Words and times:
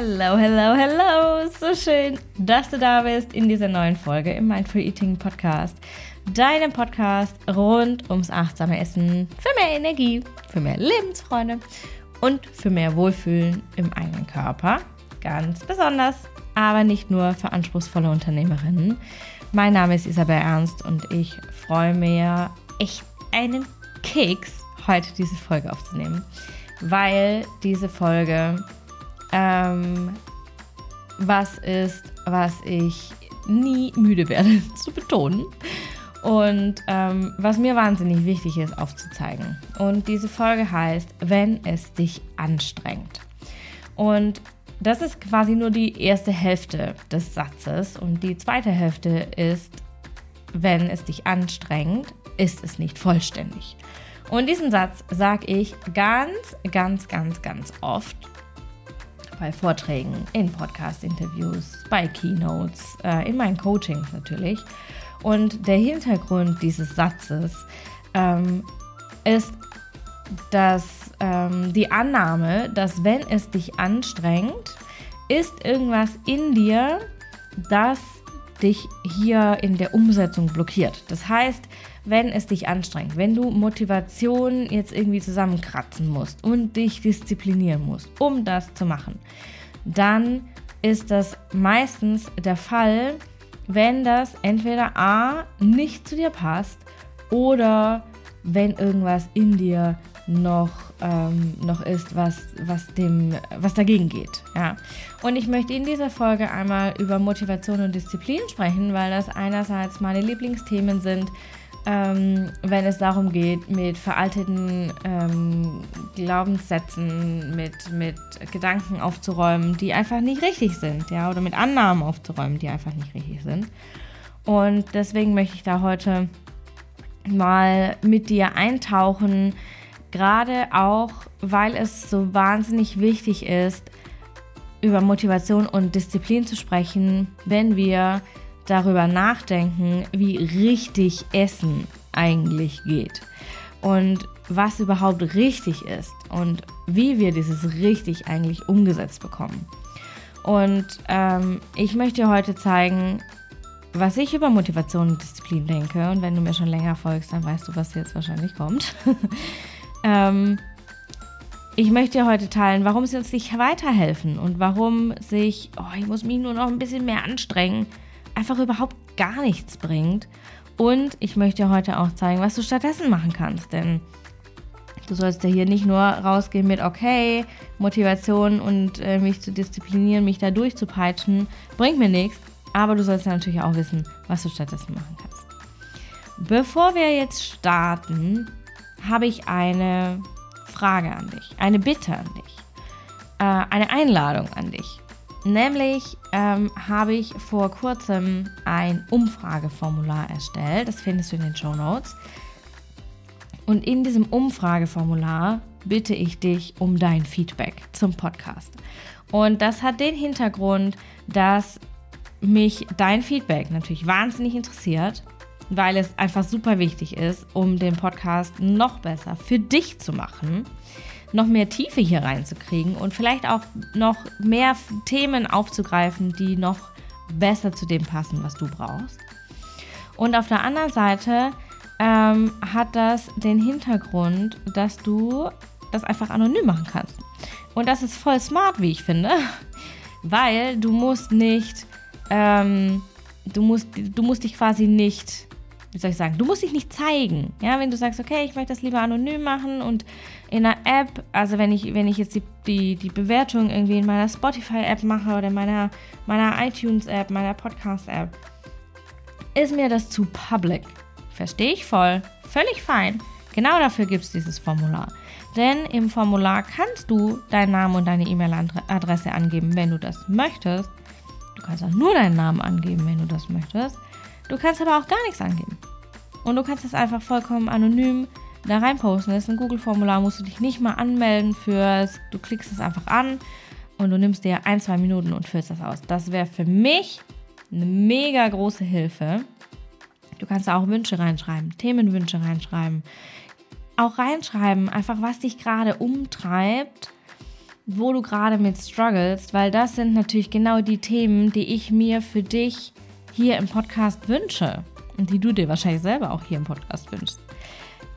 Hello, 0.00 0.36
hello, 0.36 0.76
hello. 0.76 1.50
So 1.50 1.74
schön, 1.74 2.20
dass 2.38 2.70
du 2.70 2.78
da 2.78 3.02
bist 3.02 3.32
in 3.32 3.48
dieser 3.48 3.66
neuen 3.66 3.96
Folge 3.96 4.30
im 4.32 4.46
Mindful 4.46 4.80
Eating 4.80 5.16
Podcast. 5.16 5.76
Deinem 6.34 6.70
Podcast 6.72 7.34
rund 7.48 8.08
ums 8.08 8.30
achtsame 8.30 8.78
Essen 8.78 9.26
für 9.40 9.48
mehr 9.60 9.76
Energie, 9.76 10.22
für 10.50 10.60
mehr 10.60 10.76
Lebensfreude 10.76 11.58
und 12.20 12.46
für 12.46 12.70
mehr 12.70 12.94
Wohlfühlen 12.94 13.60
im 13.74 13.92
eigenen 13.92 14.24
Körper. 14.28 14.78
Ganz 15.20 15.64
besonders, 15.64 16.14
aber 16.54 16.84
nicht 16.84 17.10
nur 17.10 17.34
für 17.34 17.50
anspruchsvolle 17.50 18.08
Unternehmerinnen. 18.08 18.98
Mein 19.50 19.72
Name 19.72 19.96
ist 19.96 20.06
Isabel 20.06 20.36
Ernst 20.36 20.84
und 20.84 21.10
ich 21.10 21.34
freue 21.66 21.92
mich 21.92 22.22
echt 22.78 23.02
einen 23.32 23.66
Keks, 24.04 24.62
heute 24.86 25.08
diese 25.18 25.34
Folge 25.34 25.72
aufzunehmen, 25.72 26.24
weil 26.82 27.44
diese 27.64 27.88
Folge 27.88 28.64
ähm, 29.32 30.14
was 31.18 31.58
ist, 31.58 32.12
was 32.26 32.54
ich 32.64 33.10
nie 33.46 33.92
müde 33.96 34.28
werde 34.28 34.62
zu 34.76 34.92
betonen 34.92 35.44
und 36.22 36.76
ähm, 36.86 37.34
was 37.38 37.58
mir 37.58 37.76
wahnsinnig 37.76 38.24
wichtig 38.24 38.58
ist 38.58 38.76
aufzuzeigen. 38.76 39.56
Und 39.78 40.08
diese 40.08 40.28
Folge 40.28 40.70
heißt, 40.70 41.08
wenn 41.20 41.64
es 41.64 41.92
dich 41.94 42.20
anstrengt. 42.36 43.20
Und 43.96 44.40
das 44.80 45.02
ist 45.02 45.20
quasi 45.20 45.54
nur 45.54 45.70
die 45.70 46.00
erste 46.00 46.30
Hälfte 46.30 46.94
des 47.10 47.34
Satzes 47.34 47.96
und 47.96 48.22
die 48.22 48.36
zweite 48.36 48.70
Hälfte 48.70 49.28
ist, 49.36 49.72
wenn 50.52 50.88
es 50.88 51.04
dich 51.04 51.26
anstrengt, 51.26 52.14
ist 52.36 52.62
es 52.62 52.78
nicht 52.78 52.98
vollständig. 52.98 53.76
Und 54.30 54.46
diesen 54.46 54.70
Satz 54.70 55.04
sage 55.10 55.46
ich 55.46 55.74
ganz, 55.94 56.56
ganz, 56.70 57.08
ganz, 57.08 57.42
ganz 57.42 57.72
oft 57.80 58.16
bei 59.38 59.52
Vorträgen, 59.52 60.24
in 60.32 60.50
Podcast-Interviews, 60.50 61.84
bei 61.90 62.06
Keynotes, 62.08 62.96
äh, 63.04 63.28
in 63.28 63.36
meinen 63.36 63.56
Coachings 63.56 64.12
natürlich. 64.12 64.58
Und 65.22 65.66
der 65.66 65.78
Hintergrund 65.78 66.60
dieses 66.62 66.94
Satzes 66.94 67.52
ähm, 68.14 68.64
ist 69.24 69.52
dass 70.50 71.10
ähm, 71.20 71.72
die 71.72 71.90
Annahme, 71.90 72.70
dass 72.70 73.04
wenn 73.04 73.20
es 73.28 73.50
dich 73.50 73.78
anstrengt, 73.78 74.76
ist 75.28 75.64
irgendwas 75.64 76.10
in 76.26 76.54
dir, 76.54 77.00
das 77.70 77.98
dich 78.62 78.86
hier 79.18 79.58
in 79.62 79.76
der 79.76 79.94
Umsetzung 79.94 80.46
blockiert. 80.46 81.02
Das 81.08 81.28
heißt, 81.28 81.62
wenn 82.04 82.28
es 82.28 82.46
dich 82.46 82.68
anstrengt, 82.68 83.16
wenn 83.16 83.34
du 83.34 83.50
Motivation 83.50 84.66
jetzt 84.70 84.92
irgendwie 84.92 85.20
zusammenkratzen 85.20 86.08
musst 86.08 86.44
und 86.44 86.76
dich 86.76 87.00
disziplinieren 87.00 87.84
musst, 87.84 88.08
um 88.20 88.44
das 88.44 88.72
zu 88.74 88.86
machen, 88.86 89.18
dann 89.84 90.42
ist 90.82 91.10
das 91.10 91.36
meistens 91.52 92.30
der 92.42 92.56
Fall, 92.56 93.14
wenn 93.66 94.04
das 94.04 94.34
entweder 94.42 94.96
A 94.96 95.44
nicht 95.60 96.08
zu 96.08 96.16
dir 96.16 96.30
passt 96.30 96.78
oder 97.30 98.04
wenn 98.42 98.72
irgendwas 98.72 99.28
in 99.34 99.56
dir 99.56 99.98
noch, 100.28 100.70
ähm, 101.00 101.54
noch 101.64 101.80
ist, 101.82 102.14
was, 102.14 102.38
was, 102.62 102.86
dem, 102.94 103.34
was 103.58 103.74
dagegen 103.74 104.08
geht. 104.08 104.42
Ja. 104.54 104.76
Und 105.22 105.36
ich 105.36 105.48
möchte 105.48 105.72
in 105.72 105.84
dieser 105.84 106.10
Folge 106.10 106.50
einmal 106.50 106.94
über 106.98 107.18
Motivation 107.18 107.80
und 107.80 107.94
Disziplin 107.94 108.40
sprechen, 108.50 108.92
weil 108.92 109.10
das 109.10 109.28
einerseits 109.28 110.00
meine 110.00 110.20
Lieblingsthemen 110.20 111.00
sind, 111.00 111.30
ähm, 111.88 112.50
wenn 112.60 112.84
es 112.84 112.98
darum 112.98 113.32
geht, 113.32 113.70
mit 113.70 113.96
veralteten 113.96 114.92
ähm, 115.04 115.80
Glaubenssätzen, 116.14 117.56
mit, 117.56 117.90
mit 117.90 118.16
Gedanken 118.52 119.00
aufzuräumen, 119.00 119.78
die 119.78 119.94
einfach 119.94 120.20
nicht 120.20 120.42
richtig 120.42 120.76
sind, 120.76 121.10
ja, 121.10 121.30
oder 121.30 121.40
mit 121.40 121.54
Annahmen 121.54 122.02
aufzuräumen, 122.02 122.58
die 122.58 122.68
einfach 122.68 122.92
nicht 122.92 123.14
richtig 123.14 123.42
sind. 123.42 123.68
Und 124.44 124.84
deswegen 124.92 125.32
möchte 125.32 125.54
ich 125.54 125.62
da 125.62 125.80
heute 125.80 126.28
mal 127.26 127.96
mit 128.02 128.28
dir 128.28 128.54
eintauchen, 128.54 129.54
gerade 130.10 130.66
auch, 130.72 131.10
weil 131.40 131.74
es 131.74 132.10
so 132.10 132.34
wahnsinnig 132.34 133.00
wichtig 133.00 133.46
ist, 133.46 133.90
über 134.82 135.00
Motivation 135.00 135.66
und 135.66 135.94
Disziplin 135.94 136.46
zu 136.46 136.54
sprechen, 136.54 137.28
wenn 137.46 137.76
wir 137.76 138.20
darüber 138.70 139.06
nachdenken, 139.06 140.04
wie 140.12 140.36
richtig 140.36 141.24
Essen 141.32 141.86
eigentlich 142.12 142.82
geht 142.84 143.22
und 143.80 144.28
was 144.48 144.80
überhaupt 144.80 145.22
richtig 145.34 145.82
ist 145.82 146.12
und 146.30 146.62
wie 146.86 147.18
wir 147.18 147.32
dieses 147.32 147.74
richtig 147.74 148.26
eigentlich 148.26 148.68
umgesetzt 148.68 149.20
bekommen. 149.20 149.66
Und 150.42 150.86
ähm, 151.08 151.60
ich 151.76 151.94
möchte 151.94 152.28
heute 152.28 152.54
zeigen, 152.54 153.22
was 153.92 154.16
ich 154.16 154.34
über 154.34 154.48
Motivation 154.50 155.10
und 155.10 155.22
Disziplin 155.22 155.66
denke. 155.66 156.10
Und 156.10 156.22
wenn 156.22 156.34
du 156.34 156.40
mir 156.40 156.54
schon 156.54 156.68
länger 156.68 156.96
folgst, 156.96 157.32
dann 157.32 157.44
weißt 157.44 157.68
du, 157.68 157.76
was 157.76 157.94
jetzt 157.94 158.14
wahrscheinlich 158.14 158.54
kommt. 158.54 158.94
ähm, 160.04 160.58
ich 161.76 161.90
möchte 161.90 162.18
dir 162.18 162.26
heute 162.26 162.48
teilen, 162.48 162.84
warum 162.84 163.06
sie 163.06 163.16
uns 163.16 163.32
nicht 163.32 163.56
weiterhelfen 163.56 164.38
und 164.38 164.58
warum 164.58 165.14
sich, 165.20 165.70
oh, 165.76 165.96
ich 165.96 166.06
muss 166.06 166.24
mich 166.24 166.38
nur 166.38 166.54
noch 166.54 166.66
ein 166.66 166.78
bisschen 166.78 167.04
mehr 167.04 167.24
anstrengen, 167.24 167.86
einfach 168.38 168.58
überhaupt 168.58 168.96
gar 169.16 169.42
nichts 169.42 169.76
bringt. 169.76 170.28
Und 170.76 171.16
ich 171.18 171.36
möchte 171.36 171.64
dir 171.64 171.70
heute 171.70 171.98
auch 171.98 172.14
zeigen, 172.14 172.40
was 172.40 172.54
du 172.54 172.62
stattdessen 172.62 173.10
machen 173.10 173.32
kannst. 173.32 173.72
Denn 173.72 174.00
du 175.08 175.14
sollst 175.14 175.42
ja 175.42 175.50
hier 175.50 175.66
nicht 175.66 175.84
nur 175.84 175.98
rausgehen 175.98 176.66
mit, 176.66 176.80
okay, 176.80 177.44
Motivation 177.78 178.60
und 178.60 179.00
äh, 179.00 179.18
mich 179.18 179.40
zu 179.40 179.50
disziplinieren, 179.50 180.24
mich 180.24 180.38
da 180.38 180.52
durchzupeitschen, 180.52 181.48
bringt 181.76 181.98
mir 181.98 182.08
nichts. 182.08 182.38
Aber 182.72 182.94
du 182.94 183.02
sollst 183.02 183.26
ja 183.26 183.32
natürlich 183.32 183.60
auch 183.60 183.74
wissen, 183.74 184.06
was 184.28 184.44
du 184.44 184.48
stattdessen 184.50 184.94
machen 184.94 185.16
kannst. 185.20 186.48
Bevor 186.48 186.94
wir 186.94 187.16
jetzt 187.16 187.44
starten, 187.44 188.48
habe 189.08 189.26
ich 189.26 189.48
eine 189.48 190.22
Frage 190.66 191.10
an 191.10 191.28
dich, 191.30 191.56
eine 191.58 191.80
Bitte 191.80 192.12
an 192.12 192.26
dich, 192.36 192.54
äh, 193.40 193.64
eine 193.70 193.90
Einladung 193.90 194.48
an 194.52 194.70
dich. 194.70 195.00
Nämlich 195.48 196.04
ähm, 196.32 196.70
habe 196.76 197.14
ich 197.14 197.32
vor 197.32 197.70
kurzem 197.70 198.50
ein 198.66 199.06
Umfrageformular 199.10 200.28
erstellt. 200.28 200.88
Das 200.88 201.00
findest 201.00 201.32
du 201.32 201.36
in 201.36 201.42
den 201.42 201.56
Show 201.56 201.74
Notes. 201.74 202.14
Und 203.64 203.86
in 203.86 204.04
diesem 204.04 204.24
Umfrageformular 204.26 205.62
bitte 205.86 206.14
ich 206.14 206.38
dich 206.38 206.74
um 206.78 206.98
dein 206.98 207.24
Feedback 207.24 207.82
zum 207.92 208.12
Podcast. 208.12 208.74
Und 209.32 209.62
das 209.62 209.82
hat 209.82 210.00
den 210.00 210.14
Hintergrund, 210.14 210.98
dass 211.28 211.80
mich 212.42 212.86
dein 212.98 213.22
Feedback 213.22 213.70
natürlich 213.70 214.06
wahnsinnig 214.06 214.54
interessiert, 214.54 215.22
weil 215.70 215.96
es 215.96 216.10
einfach 216.18 216.44
super 216.44 216.78
wichtig 216.78 217.16
ist, 217.16 217.46
um 217.54 217.78
den 217.78 217.96
Podcast 217.96 218.60
noch 218.60 218.98
besser 218.98 219.34
für 219.34 219.58
dich 219.58 219.98
zu 219.98 220.12
machen 220.12 220.66
noch 221.32 221.46
mehr 221.46 221.68
Tiefe 221.68 222.00
hier 222.00 222.22
reinzukriegen 222.22 222.96
und 222.96 223.14
vielleicht 223.14 223.48
auch 223.48 223.60
noch 223.94 224.16
mehr 224.38 224.76
Themen 225.04 225.46
aufzugreifen, 225.46 226.32
die 226.32 226.56
noch 226.56 226.78
besser 227.38 227.72
zu 227.72 227.86
dem 227.86 228.02
passen, 228.02 228.42
was 228.42 228.54
du 228.54 228.66
brauchst. 228.66 229.18
Und 230.16 230.34
auf 230.34 230.48
der 230.48 230.64
anderen 230.64 230.90
Seite 230.90 231.52
ähm, 231.98 232.52
hat 232.60 232.94
das 232.94 233.28
den 233.36 233.62
Hintergrund, 233.62 234.58
dass 234.74 234.96
du 234.96 235.50
das 235.92 236.04
einfach 236.04 236.30
anonym 236.30 236.66
machen 236.66 236.86
kannst. 236.90 237.16
Und 237.74 237.86
das 237.86 238.02
ist 238.02 238.16
voll 238.16 238.40
smart, 238.40 238.80
wie 238.80 238.90
ich 238.90 239.02
finde, 239.02 239.30
weil 240.22 240.76
du 240.76 240.90
musst 240.90 241.32
nicht, 241.32 241.86
ähm, 242.30 243.02
du 243.46 243.62
musst, 243.62 243.88
du 243.96 244.22
musst 244.22 244.44
dich 244.44 244.54
quasi 244.54 244.86
nicht 244.86 245.47
wie 245.92 245.98
soll 245.98 246.10
ich 246.10 246.16
sagen, 246.16 246.36
du 246.36 246.44
musst 246.44 246.62
dich 246.62 246.72
nicht 246.72 246.92
zeigen. 246.92 247.54
Ja, 247.62 247.80
wenn 247.80 247.90
du 247.90 247.96
sagst, 247.96 248.20
okay, 248.20 248.44
ich 248.44 248.54
möchte 248.54 248.72
das 248.72 248.82
lieber 248.82 249.00
anonym 249.00 249.42
machen 249.42 249.80
und 249.80 250.04
in 250.50 250.66
einer 250.66 250.76
App, 250.84 251.24
also 251.32 251.56
wenn 251.56 251.72
ich, 251.72 251.94
wenn 251.94 252.06
ich 252.06 252.18
jetzt 252.18 252.34
die, 252.34 252.42
die, 252.66 252.96
die 252.96 253.08
Bewertung 253.08 253.70
irgendwie 253.70 253.98
in 253.98 254.06
meiner 254.06 254.28
Spotify-App 254.28 255.02
mache 255.02 255.36
oder 255.36 255.50
meiner, 255.50 255.90
meiner 256.26 256.54
iTunes-App, 256.66 257.30
meiner 257.30 257.54
Podcast-App, 257.54 258.36
ist 259.54 259.74
mir 259.74 259.88
das 259.88 260.10
zu 260.10 260.26
public. 260.26 260.82
Verstehe 261.32 261.72
ich 261.72 261.84
voll. 261.84 262.22
Völlig 262.44 262.82
fein. 262.82 263.20
Genau 263.54 263.78
dafür 263.78 264.06
gibt 264.06 264.24
es 264.24 264.32
dieses 264.32 264.58
Formular. 264.58 265.08
Denn 265.56 265.86
im 265.86 266.10
Formular 266.10 266.62
kannst 266.62 267.10
du 267.10 267.38
deinen 267.50 267.72
Namen 267.72 267.96
und 267.96 268.04
deine 268.04 268.26
E-Mail-Adresse 268.26 269.32
angeben, 269.32 269.74
wenn 269.74 269.90
du 269.90 269.98
das 269.98 270.28
möchtest. 270.28 270.90
Du 271.56 271.62
kannst 271.62 271.82
auch 271.82 271.90
nur 271.90 272.14
deinen 272.14 272.36
Namen 272.36 272.60
angeben, 272.60 273.06
wenn 273.06 273.18
du 273.18 273.24
das 273.24 273.48
möchtest. 273.48 273.96
Du 274.48 274.56
kannst 274.56 274.80
aber 274.80 274.98
auch 274.98 275.06
gar 275.06 275.22
nichts 275.26 275.40
angeben. 275.40 275.76
Und 276.44 276.56
du 276.56 276.62
kannst 276.62 276.84
das 276.84 276.94
einfach 276.94 277.20
vollkommen 277.20 277.68
anonym 277.68 278.26
da 278.66 278.78
reinposten. 278.78 279.32
Das 279.32 279.44
ist 279.44 279.50
ein 279.50 279.56
Google-Formular, 279.56 280.20
musst 280.20 280.40
du 280.40 280.44
dich 280.44 280.60
nicht 280.60 280.80
mal 280.80 280.94
anmelden 280.94 281.54
für. 281.54 282.08
Du 282.30 282.38
klickst 282.38 282.72
es 282.72 282.80
einfach 282.80 283.06
an 283.06 283.38
und 283.98 284.10
du 284.10 284.18
nimmst 284.18 284.44
dir 284.44 284.66
ein, 284.66 284.80
zwei 284.80 284.96
Minuten 284.96 285.32
und 285.32 285.46
füllst 285.46 285.70
das 285.70 285.80
aus. 285.80 286.02
Das 286.02 286.32
wäre 286.32 286.46
für 286.46 286.64
mich 286.64 287.20
eine 287.72 287.86
mega 287.86 288.48
große 288.48 288.84
Hilfe. 288.84 289.44
Du 290.38 290.46
kannst 290.46 290.68
da 290.68 290.76
auch 290.76 290.86
Wünsche 290.86 291.18
reinschreiben, 291.18 291.76
Themenwünsche 291.76 292.40
reinschreiben. 292.40 293.02
Auch 293.96 294.18
reinschreiben, 294.18 294.88
einfach 294.88 295.20
was 295.20 295.40
dich 295.40 295.58
gerade 295.58 295.96
umtreibt, 295.96 297.10
wo 297.86 298.12
du 298.12 298.22
gerade 298.22 298.58
mit 298.58 298.78
struggles, 298.78 299.52
weil 299.52 299.70
das 299.70 299.96
sind 299.96 300.14
natürlich 300.14 300.50
genau 300.50 300.80
die 300.80 300.98
Themen, 300.98 301.52
die 301.52 301.74
ich 301.74 301.90
mir 301.90 302.22
für 302.22 302.44
dich 302.44 302.92
hier 303.38 303.56
im 303.56 303.68
Podcast 303.68 304.28
wünsche 304.28 304.82
und 305.16 305.30
die 305.30 305.38
du 305.38 305.52
dir 305.52 305.68
wahrscheinlich 305.68 306.02
selber 306.02 306.32
auch 306.32 306.42
hier 306.42 306.58
im 306.58 306.64
Podcast 306.64 307.12
wünschst. 307.12 307.38